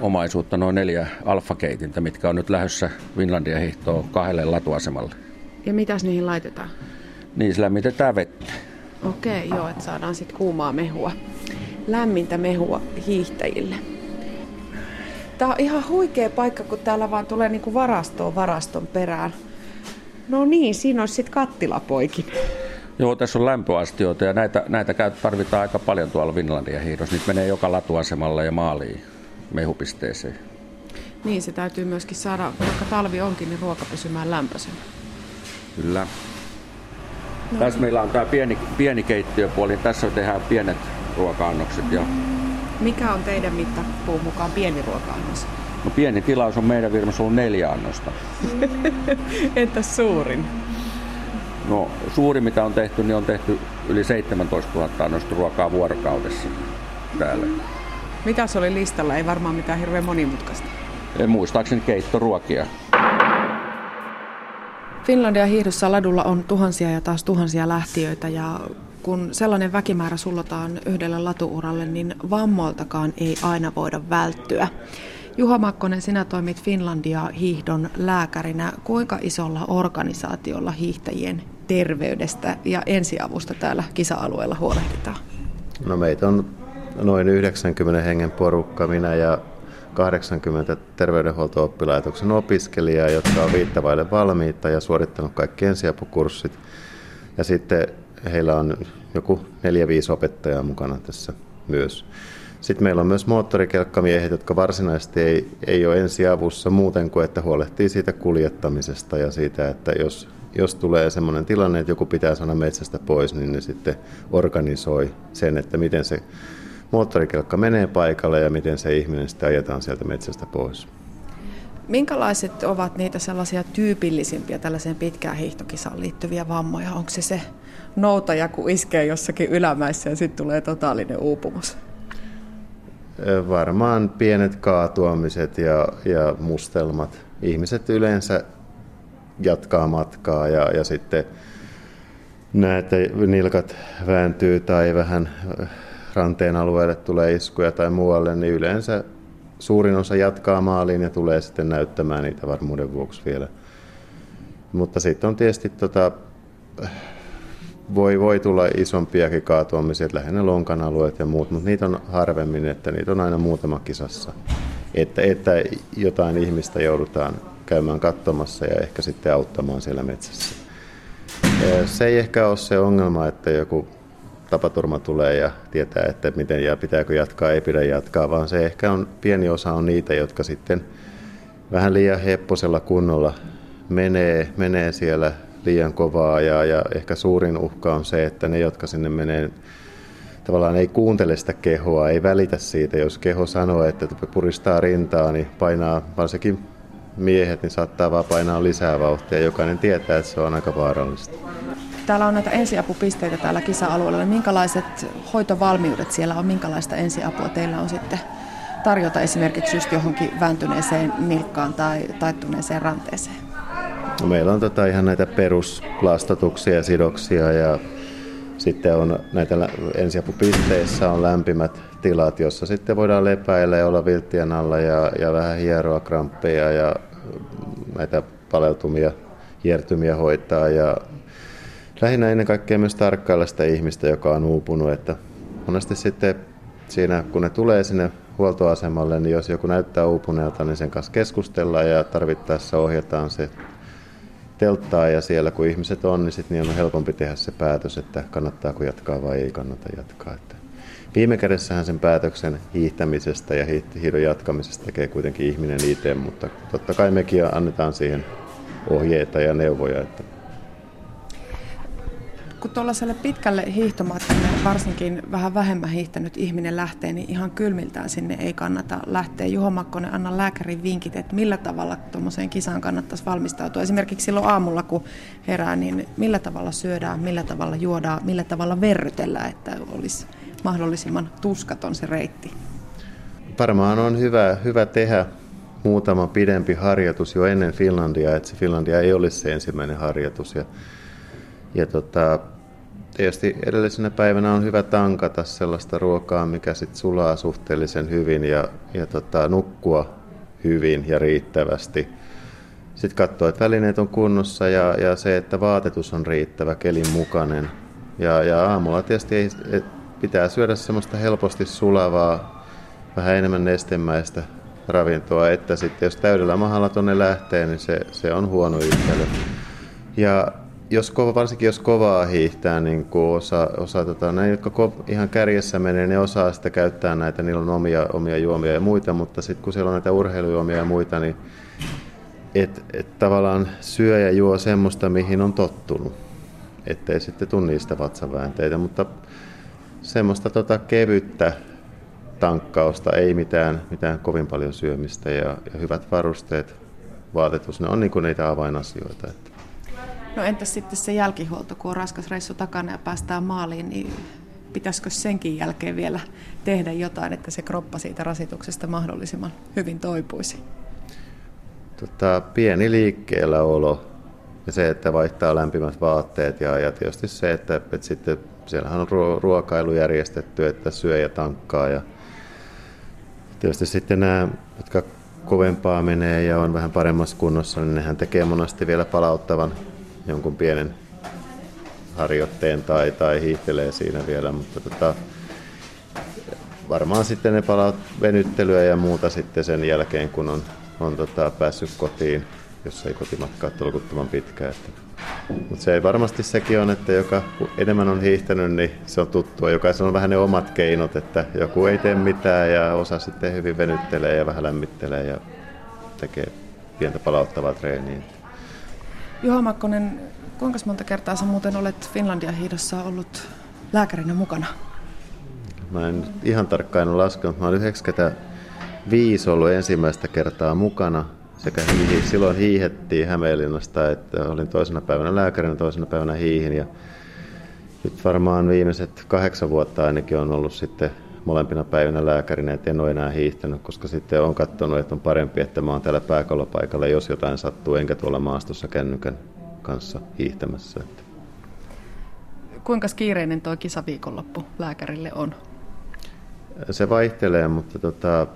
omaisuutta, 0.00 0.56
noin 0.56 0.74
neljä 0.74 1.06
alfakeitintä, 1.24 2.00
mitkä 2.00 2.28
on 2.28 2.36
nyt 2.36 2.50
lähdössä 2.50 2.90
Vinlandia 3.16 3.58
hiihtoon 3.58 4.08
kahdelle 4.08 4.44
latuasemalle. 4.44 5.14
Ja 5.66 5.74
mitäs 5.74 6.04
niihin 6.04 6.26
laitetaan? 6.26 6.68
Niissä 7.36 7.62
lämmitetään 7.62 8.14
vettä. 8.14 8.52
Okei, 9.08 9.48
joo, 9.48 9.68
että 9.68 9.84
saadaan 9.84 10.14
sitten 10.14 10.36
kuumaa 10.38 10.72
mehua. 10.72 11.12
Lämmintä 11.86 12.38
mehua 12.38 12.80
hiihtäjille. 13.06 13.74
Tämä 15.38 15.50
on 15.50 15.60
ihan 15.60 15.88
huikea 15.88 16.30
paikka, 16.30 16.64
kun 16.64 16.78
täällä 16.78 17.10
vaan 17.10 17.26
tulee 17.26 17.48
niinku 17.48 17.74
varastoa 17.74 18.34
varaston 18.34 18.86
perään. 18.86 19.34
No 20.28 20.44
niin, 20.44 20.74
siinä 20.74 21.02
olisi 21.02 21.14
sitten 21.14 21.34
kattilapoikin. 21.34 22.26
Joo, 22.98 23.16
tässä 23.16 23.38
on 23.38 23.44
lämpöastioita 23.44 24.24
ja 24.24 24.32
näitä, 24.32 24.64
näitä 24.68 25.10
tarvitaan 25.22 25.62
aika 25.62 25.78
paljon 25.78 26.10
tuolla 26.10 26.32
Finlandia 26.32 26.80
hiidossa. 26.80 27.14
Niitä 27.14 27.26
menee 27.26 27.46
joka 27.46 27.72
latuasemalla 27.72 28.44
ja 28.44 28.52
maaliin 28.52 29.02
mehupisteeseen. 29.52 30.38
Niin, 31.24 31.42
se 31.42 31.52
täytyy 31.52 31.84
myöskin 31.84 32.16
saada, 32.16 32.52
vaikka 32.60 32.84
talvi 32.90 33.20
onkin, 33.20 33.48
niin 33.48 33.60
ruoka 33.60 33.84
pysymään 33.90 34.30
lämpöisenä. 34.30 34.74
Kyllä. 35.76 36.06
No. 37.52 37.58
Tässä 37.58 37.80
meillä 37.80 38.02
on 38.02 38.10
tämä 38.10 38.24
pieni, 38.24 38.58
pieni 38.76 39.02
keittiöpuoli. 39.02 39.76
Tässä 39.76 40.10
tehdään 40.10 40.40
pienet 40.40 40.76
ruoka-annokset 41.16 41.92
ja 41.92 42.02
mikä 42.84 43.12
on 43.12 43.24
teidän 43.24 43.52
mittapuun 43.52 44.24
mukaan 44.24 44.50
pieni 44.50 44.82
ruoka-annos? 44.82 45.46
No 45.84 45.90
pieni 45.90 46.22
tilaus 46.22 46.56
on 46.56 46.64
meidän 46.64 46.92
firmassa 46.92 47.22
ollut 47.22 47.34
neljä 47.34 47.70
annosta. 47.70 48.10
Entäs 49.56 49.96
suurin? 49.96 50.44
No 51.68 51.90
suuri 52.14 52.40
mitä 52.40 52.64
on 52.64 52.74
tehty, 52.74 53.02
niin 53.02 53.16
on 53.16 53.24
tehty 53.24 53.58
yli 53.88 54.04
17 54.04 54.70
000 54.74 54.90
annosta 54.98 55.34
ruokaa 55.34 55.70
vuorokaudessa 55.70 56.48
täällä. 57.18 57.46
Mitä 58.24 58.46
se 58.46 58.58
oli 58.58 58.74
listalla? 58.74 59.16
Ei 59.16 59.26
varmaan 59.26 59.54
mitään 59.54 59.78
hirveän 59.78 60.04
monimutkaista. 60.04 60.66
En 61.18 61.30
muistaakseni 61.30 61.80
keittoruokia. 61.80 62.66
Finlandia 65.04 65.46
hiihdossa 65.46 65.92
ladulla 65.92 66.22
on 66.22 66.44
tuhansia 66.44 66.90
ja 66.90 67.00
taas 67.00 67.24
tuhansia 67.24 67.68
lähtiöitä 67.68 68.28
ja 68.28 68.60
kun 69.04 69.28
sellainen 69.32 69.72
väkimäärä 69.72 70.16
sullotaan 70.16 70.80
yhdelle 70.86 71.18
latuuralle, 71.18 71.86
niin 71.86 72.14
vammoiltakaan 72.30 73.12
ei 73.18 73.36
aina 73.42 73.72
voida 73.76 74.00
välttyä. 74.10 74.68
Juha 75.36 75.58
Makkonen, 75.58 76.02
sinä 76.02 76.24
toimit 76.24 76.62
Finlandia 76.62 77.26
hiihdon 77.26 77.90
lääkärinä. 77.96 78.72
Kuinka 78.84 79.18
isolla 79.22 79.64
organisaatiolla 79.68 80.70
hiihtäjien 80.70 81.42
terveydestä 81.66 82.56
ja 82.64 82.82
ensiavusta 82.86 83.54
täällä 83.54 83.84
kisa-alueella 83.94 84.56
huolehditaan? 84.60 85.16
No 85.86 85.96
meitä 85.96 86.28
on 86.28 86.46
noin 87.02 87.28
90 87.28 88.02
hengen 88.02 88.30
porukka, 88.30 88.86
minä 88.86 89.14
ja 89.14 89.38
80 89.94 90.76
terveydenhuolto-oppilaitoksen 90.96 92.32
opiskelijaa, 92.32 93.08
jotka 93.08 93.42
on 93.44 93.52
viittavaille 93.52 94.10
valmiita 94.10 94.68
ja 94.68 94.80
suorittanut 94.80 95.32
kaikki 95.34 95.64
ensiapukurssit. 95.64 96.58
Ja 97.38 97.44
sitten 97.44 98.03
heillä 98.30 98.56
on 98.56 98.76
joku 99.14 99.40
neljä 99.62 99.88
viisi 99.88 100.12
opettajaa 100.12 100.62
mukana 100.62 100.98
tässä 100.98 101.32
myös. 101.68 102.04
Sitten 102.60 102.84
meillä 102.84 103.00
on 103.00 103.06
myös 103.06 103.26
moottorikelkkamiehet, 103.26 104.30
jotka 104.30 104.56
varsinaisesti 104.56 105.20
ei, 105.20 105.48
ei 105.66 105.86
ole 105.86 106.00
ensiavussa 106.00 106.70
muuten 106.70 107.10
kuin, 107.10 107.24
että 107.24 107.42
huolehtii 107.42 107.88
siitä 107.88 108.12
kuljettamisesta 108.12 109.18
ja 109.18 109.30
siitä, 109.30 109.68
että 109.68 109.92
jos, 109.92 110.28
jos 110.58 110.74
tulee 110.74 111.10
sellainen 111.10 111.44
tilanne, 111.44 111.78
että 111.78 111.90
joku 111.90 112.06
pitää 112.06 112.34
saada 112.34 112.54
metsästä 112.54 112.98
pois, 112.98 113.34
niin 113.34 113.52
ne 113.52 113.60
sitten 113.60 113.96
organisoi 114.30 115.14
sen, 115.32 115.58
että 115.58 115.78
miten 115.78 116.04
se 116.04 116.22
moottorikelkka 116.90 117.56
menee 117.56 117.86
paikalle 117.86 118.40
ja 118.40 118.50
miten 118.50 118.78
se 118.78 118.96
ihminen 118.96 119.28
sitten 119.28 119.48
ajetaan 119.48 119.82
sieltä 119.82 120.04
metsästä 120.04 120.46
pois. 120.46 120.88
Minkälaiset 121.88 122.62
ovat 122.62 122.96
niitä 122.96 123.18
sellaisia 123.18 123.64
tyypillisimpiä 123.64 124.58
tällaiseen 124.58 124.96
pitkään 124.96 125.36
hiihtokisaan 125.36 126.00
liittyviä 126.00 126.48
vammoja? 126.48 126.92
Onko 126.92 127.10
se 127.10 127.22
se 127.22 127.40
noutaja, 127.96 128.48
kun 128.48 128.70
iskee 128.70 129.06
jossakin 129.06 129.50
ylämäissä 129.50 130.10
ja 130.10 130.16
sitten 130.16 130.44
tulee 130.44 130.60
totaalinen 130.60 131.18
uupumus? 131.18 131.76
Varmaan 133.48 134.08
pienet 134.08 134.56
kaatuamiset 134.56 135.58
ja, 135.58 135.88
ja 136.04 136.34
mustelmat. 136.40 137.20
Ihmiset 137.42 137.90
yleensä 137.90 138.44
jatkaa 139.40 139.86
matkaa 139.86 140.48
ja, 140.48 140.70
ja 140.70 140.84
sitten 140.84 141.24
näette 142.52 143.10
nilkat 143.26 143.76
vääntyy 144.06 144.60
tai 144.60 144.94
vähän 144.94 145.28
ranteen 146.14 146.56
alueelle 146.56 146.94
tulee 146.94 147.32
iskuja 147.32 147.72
tai 147.72 147.90
muualle, 147.90 148.36
niin 148.36 148.54
yleensä 148.54 149.04
suurin 149.58 149.96
osa 149.96 150.16
jatkaa 150.16 150.60
maaliin 150.60 151.02
ja 151.02 151.10
tulee 151.10 151.40
sitten 151.40 151.68
näyttämään 151.68 152.22
niitä 152.22 152.46
varmuuden 152.46 152.92
vuoksi 152.92 153.22
vielä. 153.24 153.48
Mutta 154.72 155.00
sitten 155.00 155.28
on 155.28 155.36
tietysti 155.36 155.68
tota, 155.68 156.12
voi, 157.94 158.20
voi 158.20 158.40
tulla 158.40 158.66
isompiakin 158.76 159.42
kaatuamisia, 159.42 160.08
lähinnä 160.12 160.46
lonkan 160.46 160.82
alueet 160.82 161.18
ja 161.18 161.26
muut, 161.26 161.50
mutta 161.50 161.68
niitä 161.68 161.86
on 161.86 162.00
harvemmin, 162.12 162.64
että 162.64 162.92
niitä 162.92 163.12
on 163.12 163.20
aina 163.20 163.38
muutama 163.38 163.78
kisassa. 163.78 164.32
Että, 164.94 165.22
että 165.22 165.50
jotain 165.96 166.36
ihmistä 166.38 166.82
joudutaan 166.82 167.34
käymään 167.66 168.00
katsomassa 168.00 168.66
ja 168.66 168.80
ehkä 168.80 169.02
sitten 169.02 169.34
auttamaan 169.34 169.80
siellä 169.80 170.02
metsässä. 170.02 170.54
Se 171.86 172.06
ei 172.06 172.18
ehkä 172.18 172.48
ole 172.48 172.56
se 172.56 172.78
ongelma, 172.78 173.26
että 173.26 173.50
joku 173.50 173.88
tapaturma 174.54 174.98
tulee 174.98 175.36
ja 175.36 175.50
tietää, 175.70 176.06
että 176.08 176.32
miten 176.36 176.64
ja 176.64 176.76
pitääkö 176.76 177.14
jatkaa, 177.14 177.50
ei 177.50 177.60
pidä 177.60 177.82
jatkaa, 177.82 178.30
vaan 178.30 178.48
se 178.48 178.66
ehkä 178.66 178.92
on 178.92 179.08
pieni 179.20 179.48
osa 179.48 179.72
on 179.72 179.86
niitä, 179.86 180.14
jotka 180.14 180.42
sitten 180.42 180.84
vähän 181.72 181.94
liian 181.94 182.20
hepposella 182.20 182.80
kunnolla 182.80 183.34
menee, 183.88 184.48
menee 184.56 184.92
siellä 184.92 185.32
liian 185.64 185.92
kovaa 185.92 186.40
ja, 186.40 186.64
ja 186.64 186.82
ehkä 186.94 187.14
suurin 187.14 187.58
uhka 187.58 187.94
on 187.94 188.04
se, 188.04 188.24
että 188.24 188.48
ne, 188.48 188.58
jotka 188.58 188.86
sinne 188.86 189.08
menee, 189.08 189.50
tavallaan 190.44 190.76
ei 190.76 190.88
kuuntele 190.88 191.36
sitä 191.36 191.52
kehoa, 191.52 192.08
ei 192.08 192.22
välitä 192.22 192.58
siitä. 192.58 192.98
Jos 192.98 193.18
keho 193.18 193.46
sanoo, 193.46 193.84
että 193.84 194.08
puristaa 194.34 194.80
rintaa, 194.80 195.32
niin 195.32 195.46
painaa, 195.58 196.02
varsinkin 196.16 196.58
miehet, 197.16 197.62
niin 197.62 197.70
saattaa 197.70 198.10
vaan 198.10 198.24
painaa 198.24 198.62
lisää 198.62 199.00
vauhtia. 199.00 199.38
Jokainen 199.38 199.78
tietää, 199.78 200.18
että 200.18 200.30
se 200.30 200.40
on 200.40 200.54
aika 200.54 200.76
vaarallista. 200.76 201.38
Täällä 202.06 202.26
on 202.26 202.34
näitä 202.34 202.50
ensiapupisteitä 202.50 203.36
täällä 203.36 203.60
kisa-alueella. 203.60 204.26
Minkälaiset 204.26 205.06
hoitovalmiudet 205.32 206.12
siellä 206.12 206.34
on? 206.34 206.46
Minkälaista 206.46 206.96
ensiapua 206.96 207.48
teillä 207.48 207.80
on 207.80 207.88
sitten 207.88 208.20
tarjota 208.84 209.20
esimerkiksi 209.20 209.76
just 209.76 209.92
johonkin 209.92 210.30
vääntyneeseen 210.40 211.12
nilkkaan 211.18 211.74
tai 211.74 212.08
taittuneeseen 212.18 212.82
ranteeseen? 212.82 213.36
No, 214.20 214.26
meillä 214.26 214.52
on 214.52 214.60
tota 214.60 214.86
ihan 214.86 215.04
näitä 215.04 215.26
peruslastatuksia 215.26 216.74
ja 216.74 216.82
sidoksia 216.82 217.52
ja 217.52 217.78
sitten 218.58 218.96
on 218.96 219.18
näitä 219.32 219.54
ensiapupisteissä 219.94 221.10
on 221.10 221.22
lämpimät 221.22 221.80
tilat, 222.02 222.40
jossa 222.40 222.66
sitten 222.66 222.96
voidaan 222.96 223.24
lepäillä 223.24 223.76
ja 223.76 223.86
olla 223.86 224.04
vilttien 224.04 224.52
alla 224.52 224.78
ja, 224.78 225.12
ja 225.18 225.32
vähän 225.32 225.58
hieroa 225.58 226.00
kramppeja 226.00 226.72
ja 226.72 226.96
näitä 227.98 228.22
paleltumia, 228.50 229.12
hiertymiä 229.64 230.16
hoitaa 230.16 230.68
ja 230.68 230.96
lähinnä 232.00 232.30
ennen 232.30 232.46
kaikkea 232.46 232.78
myös 232.78 232.94
tarkkailla 232.94 233.46
sitä 233.46 233.64
ihmistä, 233.64 234.08
joka 234.08 234.34
on 234.34 234.44
uupunut, 234.44 234.92
että 234.92 235.16
monesti 235.66 235.96
sitten 235.96 236.34
siinä, 236.88 237.24
kun 237.32 237.42
ne 237.42 237.50
tulee 237.50 237.84
sinne 237.84 238.10
huoltoasemalle, 238.38 239.20
niin 239.20 239.32
jos 239.32 239.48
joku 239.48 239.66
näyttää 239.66 240.06
uupuneelta, 240.06 240.64
niin 240.64 240.76
sen 240.76 240.90
kanssa 240.90 241.12
keskustellaan 241.12 241.90
ja 241.90 242.04
tarvittaessa 242.04 242.78
ohjataan 242.78 243.30
se 243.30 243.50
telttaa 244.58 245.08
ja 245.08 245.20
siellä 245.20 245.50
kun 245.50 245.66
ihmiset 245.66 246.04
on, 246.04 246.24
niin 246.24 246.32
sitten 246.32 246.58
niin 246.58 246.70
on 246.70 246.76
helpompi 246.76 247.12
tehdä 247.12 247.36
se 247.36 247.52
päätös, 247.52 247.98
että 247.98 248.24
kannattaako 248.30 248.84
jatkaa 248.84 249.22
vai 249.22 249.38
ei 249.38 249.50
kannata 249.50 249.88
jatkaa. 249.96 250.34
Että 250.34 250.54
viime 251.14 251.36
kädessähän 251.36 251.84
sen 251.84 252.00
päätöksen 252.00 252.58
hiihtämisestä 252.74 253.54
ja 253.54 253.64
hiihdon 253.94 254.22
jatkamisesta 254.22 254.84
tekee 254.84 255.08
kuitenkin 255.08 255.46
ihminen 255.46 255.84
itse, 255.84 256.14
mutta 256.14 256.48
totta 256.72 256.94
kai 256.94 257.10
mekin 257.10 257.54
annetaan 257.54 257.92
siihen 257.92 258.24
ohjeita 258.90 259.40
ja 259.40 259.54
neuvoja, 259.54 260.00
että 260.00 260.22
kun 262.64 262.70
tuollaiselle 262.70 263.14
pitkälle 263.14 263.74
hiihtomatkalle 263.74 264.48
varsinkin 264.64 265.22
vähän 265.30 265.54
vähemmän 265.54 265.90
hiihtänyt 265.90 266.36
ihminen 266.36 266.76
lähtee, 266.76 267.12
niin 267.12 267.30
ihan 267.30 267.50
kylmiltään 267.50 268.08
sinne 268.08 268.36
ei 268.40 268.52
kannata 268.52 269.00
lähteä. 269.06 269.46
Juho 269.46 269.70
Makkonen, 269.70 270.14
anna 270.14 270.36
lääkärin 270.36 270.82
vinkit, 270.82 271.16
että 271.16 271.34
millä 271.34 271.56
tavalla 271.56 271.96
tuommoiseen 271.96 272.50
kisaan 272.50 272.80
kannattaisi 272.80 273.24
valmistautua. 273.26 273.82
Esimerkiksi 273.82 274.24
silloin 274.24 274.46
aamulla, 274.46 274.82
kun 274.82 275.04
herää, 275.48 275.76
niin 275.76 276.08
millä 276.16 276.38
tavalla 276.38 276.72
syödään, 276.72 277.20
millä 277.20 277.42
tavalla 277.42 277.76
juodaan, 277.76 278.20
millä 278.24 278.44
tavalla 278.44 278.80
verrytellään, 278.80 279.50
että 279.50 279.76
olisi 279.92 280.26
mahdollisimman 280.62 281.30
tuskaton 281.40 281.94
se 281.94 282.06
reitti. 282.06 282.50
Varmaan 283.58 283.98
on 283.98 284.18
hyvä, 284.18 284.56
hyvä 284.64 284.86
tehdä 284.86 285.26
muutama 285.82 286.26
pidempi 286.26 286.74
harjoitus 286.74 287.34
jo 287.34 287.46
ennen 287.46 287.72
Finlandia, 287.72 288.36
että 288.36 288.48
se 288.48 288.56
Finlandia 288.56 289.00
ei 289.00 289.12
olisi 289.12 289.38
se 289.38 289.52
ensimmäinen 289.52 289.96
harjoitus. 289.96 290.54
Ja, 290.54 290.64
ja 291.74 291.86
tota, 291.86 292.40
tietysti 293.16 293.56
edellisenä 293.66 294.10
päivänä 294.10 294.52
on 294.54 294.64
hyvä 294.64 294.82
tankata 294.82 295.44
sellaista 295.44 295.98
ruokaa, 295.98 296.46
mikä 296.46 296.74
sitten 296.74 296.96
sulaa 296.96 297.36
suhteellisen 297.36 298.10
hyvin 298.10 298.44
ja, 298.44 298.68
ja 298.94 299.06
tota, 299.06 299.48
nukkua 299.48 300.14
hyvin 300.64 301.04
ja 301.08 301.18
riittävästi. 301.18 302.08
Sitten 302.94 303.16
katsoa, 303.16 303.48
että 303.48 303.64
välineet 303.64 303.98
on 303.98 304.08
kunnossa 304.08 304.68
ja, 304.68 304.94
ja 304.94 305.16
se, 305.16 305.36
että 305.36 305.60
vaatetus 305.60 306.12
on 306.14 306.26
riittävä, 306.26 306.74
kelin 306.74 307.08
mukainen. 307.12 307.70
Ja, 308.18 308.42
ja 308.42 308.66
aamulla 308.66 309.02
tietysti 309.02 309.36
ei, 309.36 309.48
et, 309.70 309.84
pitää 310.20 310.48
syödä 310.48 310.74
semmoista 310.74 311.16
helposti 311.16 311.66
sulavaa, 311.66 312.66
vähän 313.16 313.34
enemmän 313.34 313.64
nestemäistä 313.64 314.42
ravintoa, 314.88 315.50
että 315.50 315.76
sitten 315.76 316.06
jos 316.06 316.16
täydellä 316.16 316.56
mahalla 316.56 316.88
tuonne 316.88 317.18
lähtee, 317.18 317.66
niin 317.66 317.78
se, 317.78 318.00
se 318.12 318.32
on 318.32 318.48
huono 318.48 318.78
yhtälö. 318.78 319.24
Ja 320.16 320.52
jos 320.90 321.10
kova, 321.10 321.34
varsinkin 321.34 321.66
jos 321.66 321.78
kovaa 321.78 322.26
hiihtää, 322.26 322.80
niin 322.80 323.06
osa, 323.12 323.70
osa 323.76 324.04
tota, 324.04 324.32
ne, 324.32 324.48
jotka 324.48 324.70
ko, 324.70 325.04
ihan 325.06 325.28
kärjessä 325.28 325.78
menee, 325.78 326.06
ne 326.06 326.18
osaa 326.18 326.52
sitä 326.52 326.70
käyttää 326.70 327.14
näitä, 327.14 327.42
niillä 327.42 327.60
on 327.60 327.68
omia, 327.68 328.06
omia 328.12 328.38
juomia 328.38 328.72
ja 328.72 328.80
muita, 328.80 329.12
mutta 329.12 329.42
sitten 329.42 329.64
kun 329.64 329.72
siellä 329.72 329.88
on 329.88 329.94
näitä 329.94 330.12
urheilujuomia 330.12 330.76
ja 330.76 330.84
muita, 330.84 331.20
niin 331.20 331.36
et, 332.54 332.84
et 332.92 333.18
tavallaan 333.18 333.68
syö 333.80 334.18
ja 334.18 334.30
juo 334.30 334.58
semmoista, 334.58 335.08
mihin 335.08 335.40
on 335.40 335.52
tottunut, 335.52 336.12
ettei 336.86 337.20
sitten 337.20 337.48
tule 337.48 337.66
niistä 337.66 337.98
vatsaväänteitä, 337.98 338.78
mutta 338.78 339.06
semmoista 340.02 340.50
tota 340.50 340.78
kevyttä 340.78 341.52
tankkausta, 342.40 343.16
ei 343.16 343.34
mitään, 343.34 343.82
mitään 343.90 344.18
kovin 344.18 344.46
paljon 344.46 344.72
syömistä 344.72 345.30
ja, 345.30 345.56
ja 345.72 345.80
hyvät 345.80 346.10
varusteet, 346.10 346.76
vaatetus, 347.34 347.80
ne 347.80 347.88
on 347.88 348.00
niin 348.00 348.12
niitä 348.22 348.48
avainasioita. 348.48 349.26
Että. 349.26 349.53
No 350.36 350.42
entäs 350.42 350.74
sitten 350.74 350.96
se 350.96 351.12
jälkihuolto, 351.12 351.74
kun 351.74 351.90
on 351.90 351.96
raskas 351.96 352.28
reissu 352.28 352.54
takana 352.54 352.92
ja 352.92 352.98
päästään 352.98 353.42
maaliin, 353.42 353.88
niin 353.88 354.12
pitäisikö 354.72 355.10
senkin 355.10 355.56
jälkeen 355.56 355.96
vielä 355.96 356.20
tehdä 356.64 356.92
jotain, 356.92 357.32
että 357.32 357.50
se 357.50 357.62
kroppa 357.62 357.98
siitä 357.98 358.24
rasituksesta 358.24 358.86
mahdollisimman 358.86 359.52
hyvin 359.76 360.00
toipuisi? 360.00 360.58
Tota, 361.96 362.42
pieni 362.54 362.90
liikkeellä 362.90 363.62
olo 363.62 364.04
ja 364.66 364.72
se, 364.72 364.88
että 364.88 365.12
vaihtaa 365.12 365.54
lämpimät 365.54 366.00
vaatteet 366.00 366.60
ja, 366.60 366.78
ja 366.78 366.92
tietysti 366.92 367.28
se, 367.28 367.52
että, 367.52 367.76
että 367.76 367.98
sitten 368.00 368.38
siellähän 368.66 369.00
on 369.00 369.08
ruokailu 369.42 369.92
järjestetty, 369.92 370.66
että 370.66 370.90
syö 370.90 371.18
ja 371.18 371.28
tankkaa 371.28 371.88
ja 371.88 372.00
tietysti 373.60 373.86
sitten 373.86 374.20
nämä, 374.20 374.48
jotka 374.76 375.02
kovempaa 375.44 376.02
menee 376.02 376.44
ja 376.44 376.60
on 376.60 376.72
vähän 376.72 376.90
paremmassa 376.90 377.36
kunnossa, 377.36 377.80
niin 377.80 377.94
nehän 377.94 378.16
tekee 378.16 378.44
monesti 378.44 378.86
vielä 378.86 379.04
palauttavan 379.04 379.72
jonkun 380.26 380.56
pienen 380.56 380.94
harjoitteen 382.16 382.82
tai, 382.82 383.10
tai 383.10 383.40
hiihtelee 383.40 383.92
siinä 383.92 384.26
vielä, 384.26 384.52
mutta 384.52 384.80
tota, 384.80 385.14
varmaan 386.88 387.24
sitten 387.24 387.54
ne 387.54 387.62
palaut 387.62 387.96
venyttelyä 388.20 388.82
ja 388.82 388.96
muuta 388.96 389.30
sitten 389.30 389.64
sen 389.64 389.84
jälkeen, 389.84 390.28
kun 390.28 390.48
on, 390.48 390.62
on 391.00 391.16
tota, 391.16 391.50
päässyt 391.50 391.90
kotiin, 391.96 392.44
jos 392.84 393.06
ei 393.06 393.14
kotimatka 393.14 393.66
ole 393.66 393.74
tolkuttoman 393.78 394.28
pitkä. 394.28 394.68
Että. 394.68 394.90
Mutta 395.48 395.84
se 395.84 395.94
ei 395.94 396.02
varmasti 396.02 396.42
sekin 396.42 396.80
on, 396.80 396.90
että 396.90 397.12
joka 397.12 397.42
enemmän 397.78 398.08
on 398.08 398.20
hiihtänyt, 398.20 398.72
niin 398.72 398.90
se 399.06 399.20
on 399.20 399.26
tuttua. 399.26 399.70
Jokaisella 399.70 400.08
on 400.08 400.14
vähän 400.14 400.30
ne 400.30 400.36
omat 400.36 400.70
keinot, 400.70 401.16
että 401.16 401.44
joku 401.54 401.86
ei 401.86 401.98
tee 401.98 402.14
mitään 402.14 402.72
ja 402.72 402.94
osa 402.94 403.18
sitten 403.18 403.52
hyvin 403.52 403.78
venyttelee 403.78 404.36
ja 404.36 404.46
vähän 404.46 404.62
lämmittelee 404.62 405.26
ja 405.26 405.38
tekee 406.20 406.52
pientä 406.98 407.18
palauttavaa 407.18 407.72
treeniä. 407.72 408.18
Juha 409.42 409.62
Makkonen, 409.62 410.20
kuinka 410.58 410.78
monta 410.84 411.04
kertaa 411.04 411.36
sä 411.36 411.44
muuten 411.44 411.76
olet 411.76 412.10
Finlandia 412.10 412.52
hiidossa 412.52 413.02
ollut 413.02 413.48
lääkärinä 413.92 414.34
mukana? 414.34 414.66
Mä 415.90 416.08
en 416.08 416.24
ihan 416.42 416.66
tarkkaan 416.66 417.08
ole 417.08 417.16
laskenut. 417.16 417.60
Mä 417.60 417.66
olen 417.68 417.80
95 417.80 419.50
ollut 419.50 419.70
ensimmäistä 419.70 420.28
kertaa 420.28 420.74
mukana. 420.74 421.24
sekä 421.56 421.82
hiihi. 421.92 422.22
Silloin 422.22 422.56
hiihettiin 422.56 423.28
Hämeenlinnasta, 423.28 424.10
että 424.10 424.48
olin 424.48 424.68
toisena 424.68 425.00
päivänä 425.00 425.34
lääkärinä, 425.34 425.74
toisena 425.74 426.06
päivänä 426.06 426.32
hiihin. 426.32 426.72
Ja 426.72 426.86
nyt 428.04 428.24
varmaan 428.24 428.68
viimeiset 428.68 429.24
kahdeksan 429.28 429.70
vuotta 429.70 430.06
ainakin 430.06 430.38
on 430.38 430.52
ollut 430.52 430.72
sitten 430.72 431.10
molempina 431.44 431.84
päivinä 431.84 432.26
lääkärinä, 432.26 432.72
että 432.72 432.90
en 432.90 433.00
ole 433.00 433.10
enää 433.10 433.30
hiihtänyt, 433.30 433.82
koska 433.82 434.08
sitten 434.08 434.42
on 434.42 434.54
katsonut, 434.54 434.98
että 434.98 435.14
on 435.14 435.20
parempi, 435.20 435.60
että 435.60 435.80
mä 435.80 435.92
oon 435.92 436.00
täällä 436.00 436.20
pääkallopaikalla, 436.20 437.06
jos 437.06 437.28
jotain 437.28 437.58
sattuu, 437.58 437.94
enkä 437.94 438.14
tuolla 438.14 438.38
maastossa 438.38 438.88
kännykän 438.88 439.38
kanssa 439.82 440.20
hiihtämässä. 440.38 441.00
Kuinka 442.84 443.06
kiireinen 443.16 443.60
tuo 443.60 443.76
kisaviikonloppu 443.76 444.64
lääkärille 444.78 445.30
on? 445.34 445.54
Se 446.90 447.08
vaihtelee, 447.08 447.68
mutta 447.68 447.98
tota, 447.98 448.46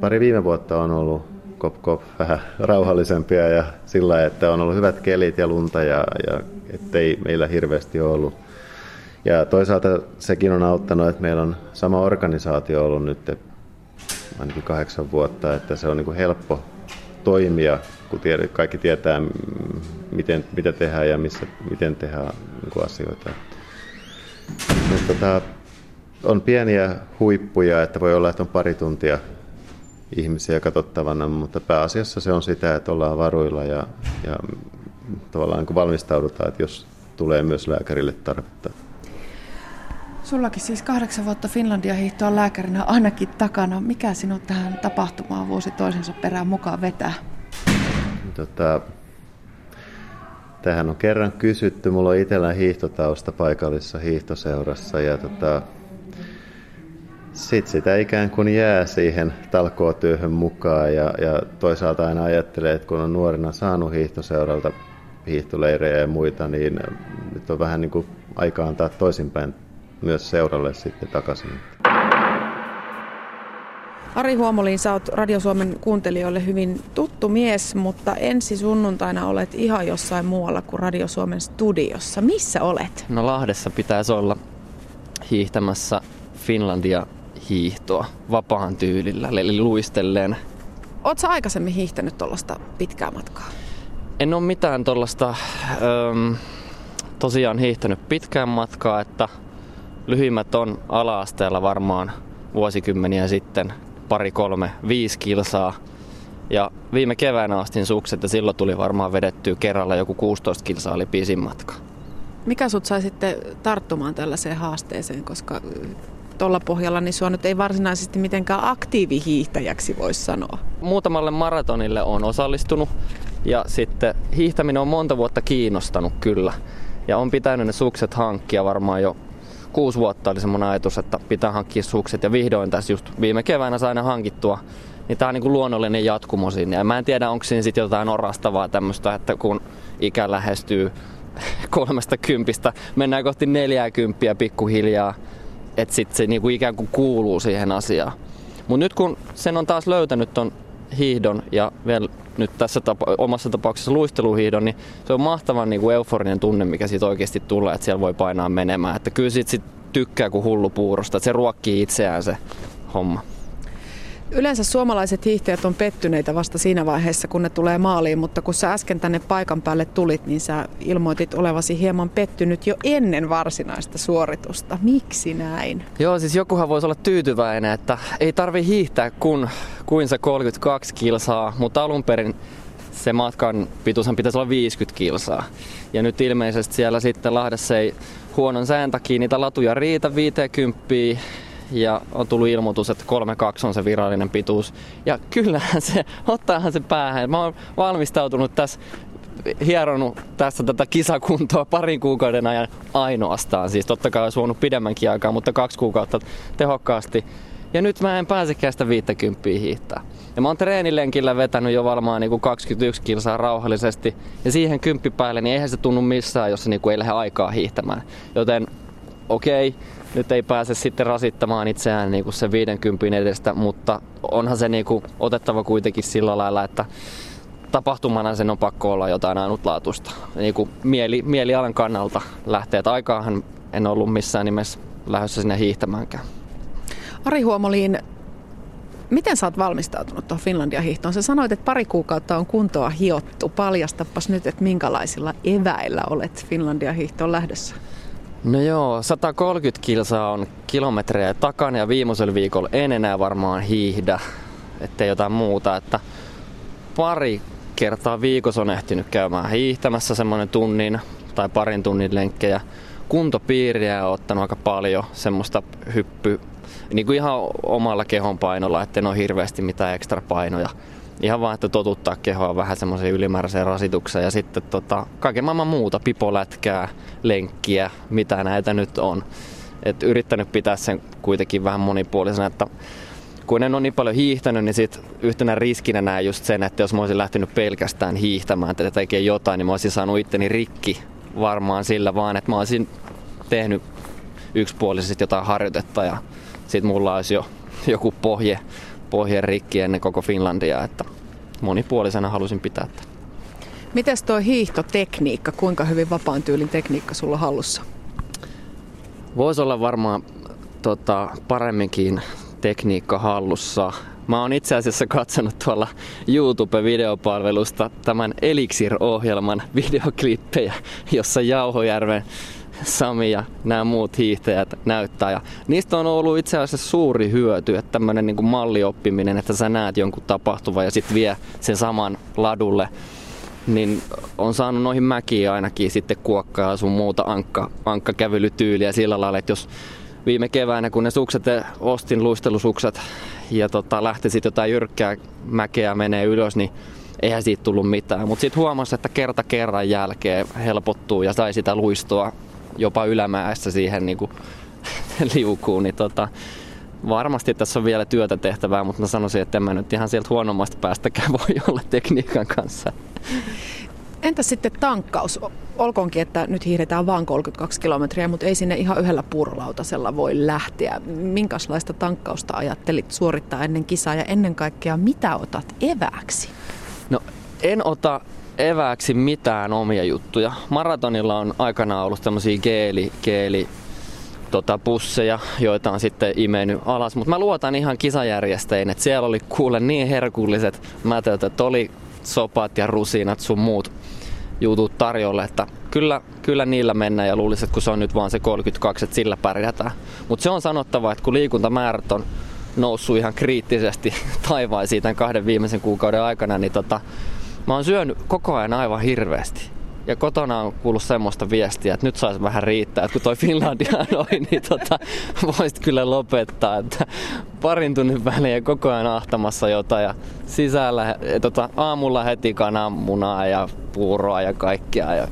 pari 0.00 0.20
viime 0.20 0.44
vuotta 0.44 0.82
on 0.82 0.90
ollut 0.90 1.26
kop, 1.58 1.82
kop 1.82 2.02
vähän 2.18 2.40
rauhallisempia 2.58 3.48
ja 3.48 3.64
sillä 3.86 4.24
että 4.24 4.52
on 4.52 4.60
ollut 4.60 4.76
hyvät 4.76 5.00
kelit 5.00 5.38
ja 5.38 5.46
lunta 5.46 5.82
ja, 5.82 6.04
ja 6.26 6.40
ettei 6.70 7.18
meillä 7.24 7.46
hirveästi 7.46 8.00
ole 8.00 8.12
ollut. 8.12 8.34
Ja 9.24 9.44
toisaalta 9.44 9.88
sekin 10.18 10.52
on 10.52 10.62
auttanut, 10.62 11.08
että 11.08 11.22
meillä 11.22 11.42
on 11.42 11.56
sama 11.72 12.00
organisaatio 12.00 12.84
ollut 12.84 13.04
nyt 13.04 13.38
ainakin 14.38 14.62
kahdeksan 14.62 15.12
vuotta, 15.12 15.54
että 15.54 15.76
se 15.76 15.88
on 15.88 15.96
niin 15.96 16.04
kuin 16.04 16.16
helppo 16.16 16.60
toimia, 17.24 17.78
kun 18.10 18.20
tiedä, 18.20 18.48
kaikki 18.48 18.78
tietää, 18.78 19.20
miten, 20.12 20.44
mitä 20.56 20.72
tehdään 20.72 21.08
ja 21.08 21.18
missä, 21.18 21.46
miten 21.70 21.96
tehdään 21.96 22.34
niin 22.62 22.70
kuin 22.72 22.84
asioita. 22.84 23.30
Mutta 24.90 25.06
tota, 25.06 25.40
on 26.24 26.40
pieniä 26.40 26.96
huippuja, 27.20 27.82
että 27.82 28.00
voi 28.00 28.14
olla, 28.14 28.30
että 28.30 28.42
on 28.42 28.48
pari 28.48 28.74
tuntia 28.74 29.18
ihmisiä 30.16 30.60
katsottavana, 30.60 31.28
mutta 31.28 31.60
pääasiassa 31.60 32.20
se 32.20 32.32
on 32.32 32.42
sitä, 32.42 32.74
että 32.74 32.92
ollaan 32.92 33.18
varuilla 33.18 33.64
ja, 33.64 33.86
ja 34.26 34.36
tavallaan 35.30 35.64
niin 35.64 35.74
valmistaudutaan, 35.74 36.48
että 36.48 36.62
jos 36.62 36.86
tulee 37.16 37.42
myös 37.42 37.68
lääkärille 37.68 38.12
tarvetta. 38.12 38.70
Sullakin 40.30 40.62
siis 40.62 40.82
kahdeksan 40.82 41.24
vuotta 41.24 41.48
Finlandia 41.48 41.94
hiihtoa 41.94 42.36
lääkärinä 42.36 42.82
ainakin 42.82 43.28
takana. 43.28 43.80
Mikä 43.80 44.14
sinut 44.14 44.46
tähän 44.46 44.78
tapahtumaan 44.82 45.48
vuosi 45.48 45.70
toisensa 45.70 46.12
perään 46.12 46.46
mukaan 46.46 46.80
vetää? 46.80 47.12
Tota, 48.34 48.80
tähän 50.62 50.88
on 50.88 50.96
kerran 50.96 51.32
kysytty. 51.32 51.90
Mulla 51.90 52.10
on 52.10 52.16
itsellä 52.16 52.52
hiihtotausta 52.52 53.32
paikallisessa 53.32 53.98
hiihtoseurassa 53.98 55.00
ja 55.00 55.18
tota, 55.18 55.62
sitten 57.32 57.72
sitä 57.72 57.96
ikään 57.96 58.30
kuin 58.30 58.48
jää 58.48 58.86
siihen 58.86 59.32
talkootyöhön 59.50 60.32
mukaan 60.32 60.94
ja, 60.94 61.14
ja 61.20 61.42
toisaalta 61.58 62.06
aina 62.06 62.24
ajattelee, 62.24 62.74
että 62.74 62.88
kun 62.88 63.00
on 63.00 63.12
nuorena 63.12 63.52
saanut 63.52 63.92
hiihtoseuralta 63.92 64.72
hiihtoleirejä 65.26 65.98
ja 65.98 66.06
muita, 66.06 66.48
niin 66.48 66.80
nyt 67.34 67.50
on 67.50 67.58
vähän 67.58 67.80
niin 67.80 67.90
kuin 67.90 68.06
aika 68.36 68.64
antaa 68.64 68.88
toisinpäin 68.88 69.54
myös 70.02 70.30
seuralle 70.30 70.74
sitten 70.74 71.08
takaisin. 71.08 71.50
Ari 74.14 74.34
Huomoliin, 74.34 74.78
sä 74.78 74.92
oot 74.92 75.08
Radio 75.08 75.40
Suomen 75.40 75.76
kuuntelijoille 75.80 76.46
hyvin 76.46 76.82
tuttu 76.94 77.28
mies, 77.28 77.74
mutta 77.74 78.14
ensi 78.14 78.56
sunnuntaina 78.56 79.26
olet 79.26 79.54
ihan 79.54 79.86
jossain 79.86 80.26
muualla 80.26 80.62
kuin 80.62 80.80
Radio 80.80 81.08
Suomen 81.08 81.40
studiossa. 81.40 82.20
Missä 82.20 82.62
olet? 82.62 83.06
No 83.08 83.26
Lahdessa 83.26 83.70
pitäisi 83.70 84.12
olla 84.12 84.36
hiihtämässä 85.30 86.00
Finlandia 86.34 87.06
hiihtoa 87.50 88.04
vapaan 88.30 88.76
tyylillä, 88.76 89.28
eli 89.28 89.58
luistelleen. 89.58 90.36
Oletko 91.04 91.26
aikaisemmin 91.28 91.74
hiihtänyt 91.74 92.18
tuollaista 92.18 92.60
pitkää 92.78 93.10
matkaa? 93.10 93.46
En 94.20 94.34
ole 94.34 94.42
mitään 94.42 94.84
tuollaista 94.84 95.34
tosiaan 97.18 97.58
hiihtänyt 97.58 98.08
pitkään 98.08 98.48
matkaa, 98.48 99.00
että 99.00 99.28
lyhimmät 100.06 100.54
on 100.54 100.78
ala-asteella 100.88 101.62
varmaan 101.62 102.12
vuosikymmeniä 102.54 103.28
sitten 103.28 103.72
pari, 104.08 104.30
kolme, 104.30 104.70
viisi 104.88 105.18
kilsaa. 105.18 105.74
Ja 106.50 106.70
viime 106.92 107.16
keväänä 107.16 107.58
astin 107.58 107.86
sukset 107.86 108.22
ja 108.22 108.28
silloin 108.28 108.56
tuli 108.56 108.78
varmaan 108.78 109.12
vedettyä 109.12 109.54
kerralla 109.54 109.96
joku 109.96 110.14
16 110.14 110.64
kilsaa 110.64 110.94
oli 110.94 111.06
pisin 111.06 111.38
matka. 111.38 111.74
Mikä 112.46 112.68
sut 112.68 112.84
sai 112.84 113.02
sitten 113.02 113.36
tarttumaan 113.62 114.14
tällaiseen 114.14 114.56
haasteeseen, 114.56 115.24
koska 115.24 115.60
tuolla 116.38 116.60
pohjalla 116.60 117.00
niin 117.00 117.12
sua 117.12 117.30
nyt 117.30 117.46
ei 117.46 117.56
varsinaisesti 117.56 118.18
mitenkään 118.18 118.64
aktiivihiihtäjäksi 118.64 119.98
voi 119.98 120.14
sanoa? 120.14 120.58
Muutamalle 120.80 121.30
maratonille 121.30 122.02
on 122.02 122.24
osallistunut 122.24 122.88
ja 123.44 123.64
sitten 123.66 124.14
hiihtäminen 124.36 124.82
on 124.82 124.88
monta 124.88 125.16
vuotta 125.16 125.42
kiinnostanut 125.42 126.12
kyllä. 126.20 126.52
Ja 127.08 127.18
on 127.18 127.30
pitänyt 127.30 127.66
ne 127.66 127.72
sukset 127.72 128.14
hankkia 128.14 128.64
varmaan 128.64 129.02
jo 129.02 129.16
kuusi 129.72 129.98
vuotta 129.98 130.30
oli 130.30 130.40
semmoinen 130.40 130.68
ajatus, 130.68 130.98
että 130.98 131.18
pitää 131.28 131.52
hankkia 131.52 131.82
sukset 131.82 132.22
ja 132.22 132.32
vihdoin 132.32 132.70
tässä 132.70 132.92
just 132.92 133.10
viime 133.20 133.42
keväänä 133.42 133.78
sain 133.78 133.94
ne 133.94 134.00
hankittua. 134.00 134.58
Niin 135.08 135.18
tää 135.18 135.28
on 135.28 135.34
niin 135.34 135.42
kuin 135.42 135.52
luonnollinen 135.52 136.04
jatkumo 136.04 136.50
sinne. 136.50 136.76
Ja 136.76 136.84
mä 136.84 136.98
en 136.98 137.04
tiedä, 137.04 137.30
onko 137.30 137.44
siinä 137.44 137.62
sitten 137.62 137.82
jotain 137.82 138.08
orastavaa 138.08 138.68
tämmöistä, 138.68 139.14
että 139.14 139.36
kun 139.36 139.60
ikä 140.00 140.30
lähestyy 140.30 140.92
kolmesta 141.70 142.16
kympistä, 142.16 142.72
mennään 142.96 143.24
kohti 143.24 143.46
neljää 143.46 143.90
kymppiä 143.90 144.34
pikkuhiljaa, 144.34 145.14
että 145.76 145.94
sitten 145.94 146.16
se 146.16 146.26
niinku 146.26 146.48
ikään 146.48 146.76
kuin 146.76 146.88
kuuluu 146.92 147.40
siihen 147.40 147.72
asiaan. 147.72 148.12
Mutta 148.68 148.84
nyt 148.84 148.94
kun 148.94 149.16
sen 149.34 149.56
on 149.56 149.66
taas 149.66 149.86
löytänyt 149.86 150.34
ton 150.34 150.52
hiihdon 150.98 151.42
ja 151.52 151.72
vielä 151.86 152.08
nyt 152.38 152.50
tässä 152.58 152.80
tapa, 152.80 153.06
omassa 153.18 153.50
tapauksessa 153.50 153.92
luisteluhiihdon, 153.92 154.64
niin 154.64 154.76
se 155.04 155.12
on 155.12 155.20
mahtavan 155.20 155.70
niin 155.70 155.80
kuin 155.80 155.94
euforinen 155.94 156.40
tunne, 156.40 156.64
mikä 156.64 156.86
siitä 156.86 157.06
oikeasti 157.06 157.42
tulee, 157.48 157.74
että 157.74 157.84
siellä 157.84 158.00
voi 158.00 158.14
painaa 158.14 158.48
menemään. 158.48 158.96
Että 158.96 159.10
kyllä 159.10 159.30
siitä 159.30 159.50
sit 159.50 159.62
tykkää 159.92 160.30
kuin 160.30 160.44
hullu 160.44 160.70
puurosta, 160.70 161.16
että 161.16 161.24
se 161.24 161.32
ruokkii 161.32 161.82
itseään 161.82 162.22
se 162.22 162.36
homma. 162.94 163.22
Yleensä 164.32 164.64
suomalaiset 164.64 165.24
hiihtäjät 165.24 165.64
on 165.64 165.74
pettyneitä 165.74 166.34
vasta 166.34 166.58
siinä 166.58 166.86
vaiheessa, 166.86 167.28
kun 167.28 167.42
ne 167.42 167.50
tulee 167.50 167.78
maaliin, 167.78 168.18
mutta 168.18 168.42
kun 168.42 168.54
sä 168.54 168.72
äsken 168.72 169.00
tänne 169.00 169.18
paikan 169.18 169.62
päälle 169.62 169.84
tulit, 169.84 170.26
niin 170.26 170.40
sä 170.40 170.68
ilmoitit 170.80 171.34
olevasi 171.34 171.78
hieman 171.78 172.10
pettynyt 172.10 172.66
jo 172.66 172.74
ennen 172.84 173.28
varsinaista 173.28 173.98
suoritusta. 173.98 174.78
Miksi 174.82 175.34
näin? 175.34 175.84
Joo, 175.98 176.18
siis 176.18 176.34
jokuhan 176.34 176.68
voisi 176.68 176.86
olla 176.86 176.94
tyytyväinen, 176.94 177.72
että 177.72 177.98
ei 178.20 178.32
tarvi 178.32 178.66
hiihtää 178.66 179.10
kun, 179.10 179.48
kuin 179.86 180.08
se 180.08 180.18
32 180.18 180.94
kilsaa, 180.94 181.54
mutta 181.58 181.84
alun 181.84 182.04
perin 182.04 182.34
se 182.92 183.12
matkan 183.12 183.68
pituushan 183.84 184.16
pitäisi 184.16 184.38
olla 184.38 184.48
50 184.48 184.98
kilsaa. 184.98 185.44
Ja 185.92 186.02
nyt 186.02 186.20
ilmeisesti 186.20 186.74
siellä 186.74 187.00
sitten 187.00 187.34
Lahdessa 187.34 187.78
ei 187.78 187.94
huonon 188.36 188.66
sään 188.66 188.90
takia 188.90 189.18
niitä 189.18 189.40
latuja 189.40 189.74
riitä 189.74 190.14
50 190.14 190.84
ja 191.72 192.00
on 192.12 192.26
tullut 192.26 192.48
ilmoitus, 192.48 192.90
että 192.90 193.04
3-2 193.62 193.66
on 193.66 193.74
se 193.74 193.84
virallinen 193.84 194.30
pituus. 194.30 194.74
Ja 195.06 195.18
kyllähän 195.30 195.82
se, 195.82 196.04
ottaahan 196.28 196.72
se 196.72 196.80
päähän. 196.80 197.30
Mä 197.30 197.42
oon 197.42 197.54
valmistautunut 197.76 198.54
tässä 198.54 198.80
hieronut 199.66 200.20
tässä 200.36 200.62
tätä 200.62 200.86
kisakuntoa 200.86 201.64
parin 201.64 202.00
kuukauden 202.00 202.46
ajan 202.46 202.68
ainoastaan. 202.94 203.70
Siis 203.70 203.86
totta 203.86 204.10
kai 204.10 204.22
olisi 204.22 204.40
voinut 204.40 204.60
pidemmänkin 204.60 205.10
aikaa, 205.10 205.32
mutta 205.32 205.52
kaksi 205.52 205.78
kuukautta 205.78 206.18
tehokkaasti. 206.56 207.24
Ja 207.74 207.82
nyt 207.82 208.00
mä 208.00 208.18
en 208.18 208.26
pääsekään 208.26 208.72
sitä 208.72 208.88
50 208.88 209.48
hiihtää. 209.48 210.02
Ja 210.36 210.42
mä 210.42 210.48
oon 210.48 210.56
treenilenkillä 210.56 211.36
vetänyt 211.36 211.72
jo 211.72 211.84
varmaan 211.84 212.20
niin 212.20 212.30
kuin 212.30 212.40
21 212.40 213.02
kilsaa 213.02 213.36
rauhallisesti. 213.36 214.14
Ja 214.44 214.52
siihen 214.52 214.80
kymppi 214.80 215.10
päälle, 215.10 215.40
niin 215.40 215.52
eihän 215.52 215.68
se 215.68 215.76
tunnu 215.76 216.02
missään, 216.02 216.50
jos 216.50 216.64
se 216.64 216.70
niin 216.70 216.80
kuin 216.80 216.92
ei 216.92 216.98
lähde 216.98 217.12
aikaa 217.12 217.50
hiihtämään. 217.50 218.02
Joten 218.34 218.66
okei, 219.28 219.68
okay, 219.68 219.80
nyt 220.14 220.32
ei 220.32 220.42
pääse 220.42 220.74
sitten 220.74 221.06
rasittamaan 221.06 221.68
itseään 221.68 222.10
niin 222.10 222.24
kuin 222.24 222.34
se 222.34 222.50
50 222.50 223.16
edestä, 223.16 223.54
mutta 223.54 224.00
onhan 224.22 224.56
se 224.56 224.68
niin 224.68 224.84
kuin 224.84 225.04
otettava 225.20 225.64
kuitenkin 225.64 226.04
sillä 226.04 226.38
lailla, 226.38 226.64
että 226.64 226.84
tapahtumana 227.72 228.34
sen 228.34 228.50
on 228.50 228.58
pakko 228.58 228.92
olla 228.92 229.08
jotain 229.08 229.38
ainutlaatuista. 229.38 230.10
Niin 230.34 230.54
kuin 230.54 230.70
mieli, 230.84 231.22
mielialan 231.22 231.74
kannalta 231.74 232.20
lähtee, 232.46 232.78
että 232.78 232.92
aikaahan 232.92 233.44
en 233.72 233.86
ollut 233.86 234.12
missään 234.12 234.44
nimessä 234.44 234.78
lähdössä 235.06 235.40
sinne 235.40 235.58
hiihtämäänkään. 235.58 236.24
Ari 237.24 237.42
Huomoliin, 237.42 237.98
miten 239.10 239.36
sä 239.36 239.46
oot 239.46 239.58
valmistautunut 239.58 240.28
tuohon 240.28 240.44
Finlandia 240.44 240.80
hiihtoon? 240.80 241.14
Sä 241.14 241.22
sanoit, 241.22 241.52
että 241.52 241.64
pari 241.64 241.84
kuukautta 241.84 242.36
on 242.36 242.46
kuntoa 242.46 242.90
hiottu. 242.90 243.48
Paljastapas 243.48 244.28
nyt, 244.28 244.46
että 244.46 244.64
minkälaisilla 244.64 245.34
eväillä 245.44 246.02
olet 246.10 246.46
Finlandia 246.48 246.92
hiihtoon 246.92 247.32
lähdössä? 247.32 247.74
No 248.44 248.60
joo, 248.60 249.02
130 249.02 249.80
kilsaa 249.80 250.32
on 250.32 250.46
kilometrejä 250.66 251.34
takana 251.34 251.78
ja 251.78 251.88
viimeisellä 251.88 252.34
viikolla 252.34 252.68
en 252.72 252.92
enää 252.92 253.18
varmaan 253.18 253.62
hiihdä, 253.62 254.20
ettei 254.80 255.08
jotain 255.08 255.32
muuta, 255.32 255.76
että 255.76 256.00
pari 256.96 257.40
kertaa 257.76 258.20
viikossa 258.20 258.60
on 258.62 258.70
ehtinyt 258.70 259.06
käymään 259.10 259.50
hiihtämässä 259.50 260.14
semmoinen 260.14 260.48
tunnin 260.48 261.00
tai 261.34 261.48
parin 261.48 261.82
tunnin 261.82 262.14
lenkkejä. 262.14 262.60
Kuntopiiriä 263.08 264.06
on 264.06 264.12
ottanut 264.12 264.42
aika 264.42 264.56
paljon 264.56 265.04
semmoista 265.12 265.62
hyppy, 265.94 266.40
niin 266.92 267.06
kuin 267.06 267.16
ihan 267.16 267.40
omalla 267.62 268.04
kehon 268.04 268.38
painolla, 268.38 268.82
että 268.82 269.00
en 269.00 269.06
ole 269.06 269.16
hirveästi 269.16 269.62
mitään 269.62 269.94
ekstra 269.94 270.22
painoja. 270.28 270.68
Ihan 271.20 271.40
vaan, 271.40 271.54
että 271.54 271.68
totuttaa 271.68 272.16
kehoa 272.16 272.56
vähän 272.56 272.76
semmoiseen 272.76 273.12
ylimääräiseen 273.12 273.66
rasitukseen 273.66 274.24
ja 274.24 274.30
sitten 274.30 274.62
tota, 274.62 275.06
kaiken 275.20 275.44
maailman 275.44 275.66
muuta, 275.66 276.00
pipolätkää, 276.00 276.88
lenkkiä, 277.22 277.90
mitä 278.10 278.44
näitä 278.44 278.74
nyt 278.74 278.98
on. 278.98 279.24
Et 279.82 280.02
yrittänyt 280.02 280.52
pitää 280.52 280.76
sen 280.76 281.02
kuitenkin 281.22 281.64
vähän 281.64 281.80
monipuolisena, 281.80 282.46
että 282.46 282.66
kun 283.46 283.62
en 283.62 283.74
ole 283.74 283.80
niin 283.80 283.94
paljon 283.94 284.14
hiihtänyt, 284.14 284.64
niin 284.64 284.74
sit 284.74 285.00
yhtenä 285.22 285.54
riskinä 285.54 286.02
näen 286.02 286.26
just 286.26 286.44
sen, 286.44 286.62
että 286.62 286.82
jos 286.82 286.94
mä 286.94 287.00
olisin 287.00 287.18
lähtenyt 287.18 287.54
pelkästään 287.54 288.16
hiihtämään 288.16 288.70
että 288.70 288.90
tekee 288.90 289.20
jotain, 289.20 289.58
niin 289.58 289.66
mä 289.66 289.72
olisin 289.72 289.90
saanut 289.90 290.18
itteni 290.18 290.48
rikki 290.48 291.02
varmaan 291.40 291.84
sillä 291.84 292.14
vaan, 292.14 292.36
että 292.36 292.50
mä 292.50 292.58
olisin 292.58 292.88
tehnyt 293.48 293.82
yksipuolisesti 294.54 295.22
jotain 295.22 295.46
harjoitetta 295.46 296.04
ja 296.04 296.16
sit 296.66 296.84
mulla 296.84 297.16
olisi 297.16 297.34
jo 297.34 297.46
joku 297.86 298.14
pohje, 298.22 298.58
pohje 299.10 299.40
rikki 299.40 299.80
ennen 299.80 300.00
koko 300.00 300.22
Finlandia, 300.22 300.84
että 300.84 301.04
monipuolisena 301.60 302.28
halusin 302.28 302.60
pitää 302.60 302.86
tämän. 302.96 303.10
Mites 303.94 304.22
tuo 304.22 304.38
hiihtotekniikka, 304.38 305.52
kuinka 305.52 305.84
hyvin 305.84 306.10
vapaan 306.10 306.42
tyylin 306.42 306.68
tekniikka 306.68 307.14
sulla 307.14 307.36
hallussa? 307.36 307.82
Voisi 309.36 309.60
olla 309.60 309.80
varmaan 309.80 310.22
tota, 310.82 311.28
paremminkin 311.48 312.20
tekniikka 312.60 313.18
hallussa. 313.18 313.92
Mä 314.26 314.42
oon 314.42 314.52
itse 314.52 314.74
asiassa 314.74 315.06
katsonut 315.06 315.58
tuolla 315.64 315.88
YouTube-videopalvelusta 316.28 317.90
tämän 318.04 318.34
Elixir-ohjelman 318.42 319.62
videoklippejä, 319.74 320.72
jossa 321.12 321.40
Jauhojärven 321.40 322.24
Sami 322.84 323.30
ja 323.30 323.44
nämä 323.64 323.84
muut 323.84 324.18
hiihtäjät 324.18 324.78
näyttää. 324.84 325.30
Ja 325.30 325.40
niistä 325.68 325.96
on 325.96 326.06
ollut 326.06 326.38
itse 326.38 326.58
asiassa 326.58 326.88
suuri 326.90 327.30
hyöty, 327.30 327.76
että 327.76 327.92
tämmöinen 327.92 328.26
niin 328.26 328.44
mallioppiminen, 328.44 329.38
että 329.38 329.52
sä 329.52 329.68
näet 329.68 329.96
jonkun 329.96 330.22
tapahtuvan 330.26 330.84
ja 330.84 330.90
sitten 330.90 331.14
vie 331.14 331.36
sen 331.60 331.76
saman 331.76 332.18
ladulle 332.36 332.88
niin 333.66 334.02
on 334.38 334.54
saanut 334.54 334.82
noihin 334.82 335.02
mäkiin 335.02 335.50
ainakin 335.50 335.90
sitten 335.90 336.16
kuokkaa 336.22 336.76
sun 336.76 336.90
muuta 336.90 337.24
ankka, 337.26 337.70
ankkakävelytyyliä 337.84 338.92
sillä 338.92 339.20
lailla, 339.20 339.38
että 339.38 339.52
jos 339.52 339.68
viime 340.26 340.48
keväänä, 340.48 340.90
kun 340.90 341.04
ne 341.04 341.10
sukset 341.10 341.42
ostin 341.80 342.24
luistelusukset 342.24 343.00
ja 343.50 343.68
tota, 343.68 344.04
lähti 344.04 344.30
sitten 344.30 344.46
jotain 344.50 344.70
jyrkkää 344.70 345.16
mäkeä 345.44 345.94
menee 345.94 346.24
ylös, 346.24 346.56
niin 346.56 346.70
eihän 347.22 347.42
siitä 347.42 347.62
tullut 347.62 347.90
mitään. 347.90 348.28
Mutta 348.28 348.40
sitten 348.40 348.60
huomasi, 348.60 348.94
että 348.94 349.08
kerta 349.08 349.42
kerran 349.42 349.88
jälkeen 349.88 350.46
helpottuu 350.64 351.22
ja 351.22 351.32
sai 351.32 351.52
sitä 351.52 351.74
luistoa 351.74 352.32
jopa 352.76 353.04
ylämäessä 353.04 353.70
siihen 353.70 354.06
niin 354.06 354.18
kuin 354.18 354.30
liukuun, 355.34 355.82
niin 355.82 355.94
tota, 355.94 356.28
varmasti 357.08 357.54
tässä 357.54 357.78
on 357.78 357.84
vielä 357.84 358.04
työtä 358.04 358.36
tehtävää, 358.36 358.84
mutta 358.84 359.00
mä 359.00 359.06
sanoisin, 359.06 359.42
että 359.42 359.58
en 359.58 359.62
mä 359.62 359.74
nyt 359.74 359.92
ihan 359.92 360.08
sieltä 360.08 360.28
huonommasta 360.30 360.76
päästäkään 360.80 361.32
voi 361.38 361.56
olla 361.68 361.80
tekniikan 361.90 362.46
kanssa. 362.46 362.92
Entä 364.22 364.42
sitten 364.42 364.72
tankkaus? 364.80 365.40
Olkoonkin, 365.78 366.22
että 366.22 366.46
nyt 366.46 366.66
hiihdetään 366.66 367.06
vain 367.06 367.26
32 367.26 367.80
kilometriä, 367.80 368.28
mutta 368.28 368.46
ei 368.46 368.54
sinne 368.54 368.74
ihan 368.74 368.98
yhdellä 368.98 369.22
purlautasella 369.22 370.16
voi 370.16 370.46
lähteä. 370.46 371.00
Minkälaista 371.06 371.92
tankkausta 371.92 372.56
ajattelit 372.56 373.10
suorittaa 373.10 373.64
ennen 373.64 373.84
kisaa 373.84 374.14
ja 374.14 374.24
ennen 374.24 374.54
kaikkea 374.54 374.96
mitä 374.96 375.36
otat 375.36 375.74
eväksi? 375.80 376.48
No 377.10 377.20
en 377.62 377.86
ota 377.86 378.20
eväksi 378.68 379.14
mitään 379.14 379.72
omia 379.72 380.04
juttuja. 380.04 380.52
Maratonilla 380.68 381.38
on 381.38 381.54
aikanaan 381.58 382.06
ollut 382.06 382.22
tämmöisiä 382.22 382.58
geeli, 382.58 383.12
geeli 383.22 383.68
tota, 384.50 384.78
pusseja, 384.78 385.38
joita 385.58 385.90
on 385.90 386.00
sitten 386.00 386.32
imennyt 386.36 386.80
alas. 386.86 387.16
Mutta 387.16 387.30
mä 387.30 387.38
luotan 387.38 387.74
ihan 387.74 387.98
kisajärjestäjiin, 387.98 388.90
että 388.90 389.02
siellä 389.02 389.28
oli 389.28 389.40
kuule 389.48 389.80
niin 389.80 390.08
herkulliset 390.08 390.82
mätöt, 391.04 391.44
että 391.44 391.64
oli 391.64 391.90
sopat 392.22 392.78
ja 392.78 392.86
rusinat 392.86 393.40
sun 393.40 393.58
muut 393.58 393.92
jutut 394.60 394.98
tarjolle, 394.98 395.44
että 395.44 395.66
kyllä, 395.90 396.20
kyllä 396.42 396.66
niillä 396.66 396.94
mennään 396.94 397.28
ja 397.28 397.36
luulisin, 397.36 397.64
että 397.64 397.74
kun 397.74 397.82
se 397.82 397.90
on 397.90 397.98
nyt 397.98 398.14
vaan 398.14 398.30
se 398.30 398.38
32, 398.38 399.04
että 399.04 399.14
sillä 399.14 399.36
pärjätään. 399.36 399.90
Mutta 400.28 400.42
se 400.42 400.50
on 400.50 400.62
sanottava, 400.62 401.12
että 401.12 401.24
kun 401.24 401.34
liikuntamäärät 401.34 402.12
on 402.12 402.24
noussut 402.76 403.16
ihan 403.16 403.34
kriittisesti 403.34 404.14
taivaisiin 404.48 405.02
tämän 405.02 405.16
kahden 405.16 405.46
viimeisen 405.46 405.80
kuukauden 405.80 406.22
aikana, 406.22 406.58
niin 406.58 406.72
tota, 406.72 407.00
mä 407.66 407.74
oon 407.74 407.84
syönyt 407.84 408.18
koko 408.28 408.54
ajan 408.54 408.72
aivan 408.72 409.00
hirveästi. 409.00 409.70
Ja 410.06 410.16
kotona 410.16 410.60
on 410.60 410.72
kuullut 410.72 411.02
semmoista 411.02 411.50
viestiä, 411.50 411.94
että 411.94 412.06
nyt 412.06 412.16
saisi 412.16 412.42
vähän 412.42 412.62
riittää, 412.62 413.04
että 413.04 413.12
kun 413.12 413.22
toi 413.22 413.36
Finlandia 413.36 413.92
oli, 414.16 414.40
niin 414.50 414.62
tota, 414.68 414.98
voisit 415.58 415.78
kyllä 415.78 416.10
lopettaa, 416.10 416.76
että 416.76 417.06
parin 417.60 417.94
tunnin 417.94 418.24
välein 418.30 418.64
koko 418.64 418.90
ajan 418.90 419.06
ahtamassa 419.06 419.68
jotain 419.68 420.04
ja 420.04 420.14
sisällä, 420.46 421.16
tota, 421.40 421.68
aamulla 421.76 422.24
heti 422.24 422.54
kananmunaa 422.54 423.46
ja 423.46 423.68
puuroa 423.92 424.42
ja 424.42 424.52
kaikkea. 424.52 425.14
Ja... 425.14 425.28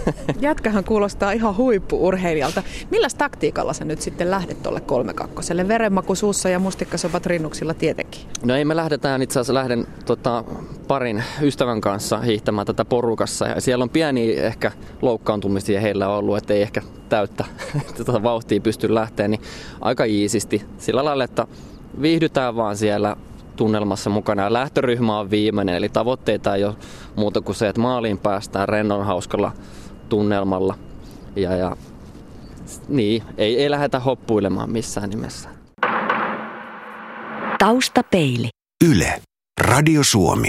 Jätkähän 0.40 0.84
kuulostaa 0.84 1.32
ihan 1.32 1.56
huippuurheilijalta. 1.56 2.62
Millä 2.90 3.08
taktiikalla 3.18 3.72
sä 3.72 3.84
nyt 3.84 4.00
sitten 4.00 4.30
lähdet 4.30 4.62
tuolle 4.62 4.80
32 4.80 5.68
Verenmaku 5.68 6.14
suussa 6.14 6.48
ja 6.48 6.58
mustikkasopat 6.58 7.26
rinnuksilla 7.26 7.74
tietenkin. 7.74 8.20
No 8.44 8.54
ei 8.54 8.64
me 8.64 8.76
lähdetään, 8.76 9.22
itse 9.22 9.40
asiassa 9.40 9.54
lähden 9.54 9.86
tota, 10.06 10.44
parin 10.88 11.24
ystävän 11.42 11.80
kanssa 11.80 12.20
hiihtämään 12.20 12.66
tätä 12.66 12.84
porukassa. 12.84 13.46
Ja 13.46 13.60
siellä 13.60 13.82
on 13.82 13.90
pieni 13.90 14.32
ehkä 14.32 14.72
loukkaantumisia 15.02 15.80
heillä 15.80 16.08
on 16.08 16.18
ollut, 16.18 16.36
että 16.36 16.54
ei 16.54 16.62
ehkä 16.62 16.82
täyttä 17.08 17.44
tätä 17.96 18.22
vauhtia 18.22 18.60
pysty 18.60 18.94
lähteä, 18.94 19.28
niin 19.28 19.40
aika 19.80 20.04
iisisti. 20.04 20.62
Sillä 20.78 21.04
lailla, 21.04 21.24
että 21.24 21.46
viihdytään 22.00 22.56
vaan 22.56 22.76
siellä 22.76 23.16
tunnelmassa 23.56 24.10
mukana. 24.10 24.42
Ja 24.42 24.52
lähtöryhmä 24.52 25.18
on 25.18 25.30
viimeinen, 25.30 25.74
eli 25.74 25.88
tavoitteita 25.88 26.54
ei 26.54 26.64
ole 26.64 26.74
muuta 27.16 27.40
kuin 27.40 27.56
se, 27.56 27.68
että 27.68 27.80
maaliin 27.80 28.18
päästään 28.18 28.68
rennon 28.68 29.06
hauskalla 29.06 29.52
tunnelmalla. 30.08 30.78
Ja, 31.36 31.56
ja 31.56 31.76
niin, 32.88 33.22
ei, 33.38 33.62
ei 33.62 33.70
lähdetä 33.70 34.00
hoppuilemaan 34.00 34.70
missään 34.70 35.10
nimessä. 35.10 35.48
Taustapeili. 37.58 38.48
Yle. 38.90 39.22
Radio 39.60 40.00
Suomi. 40.04 40.48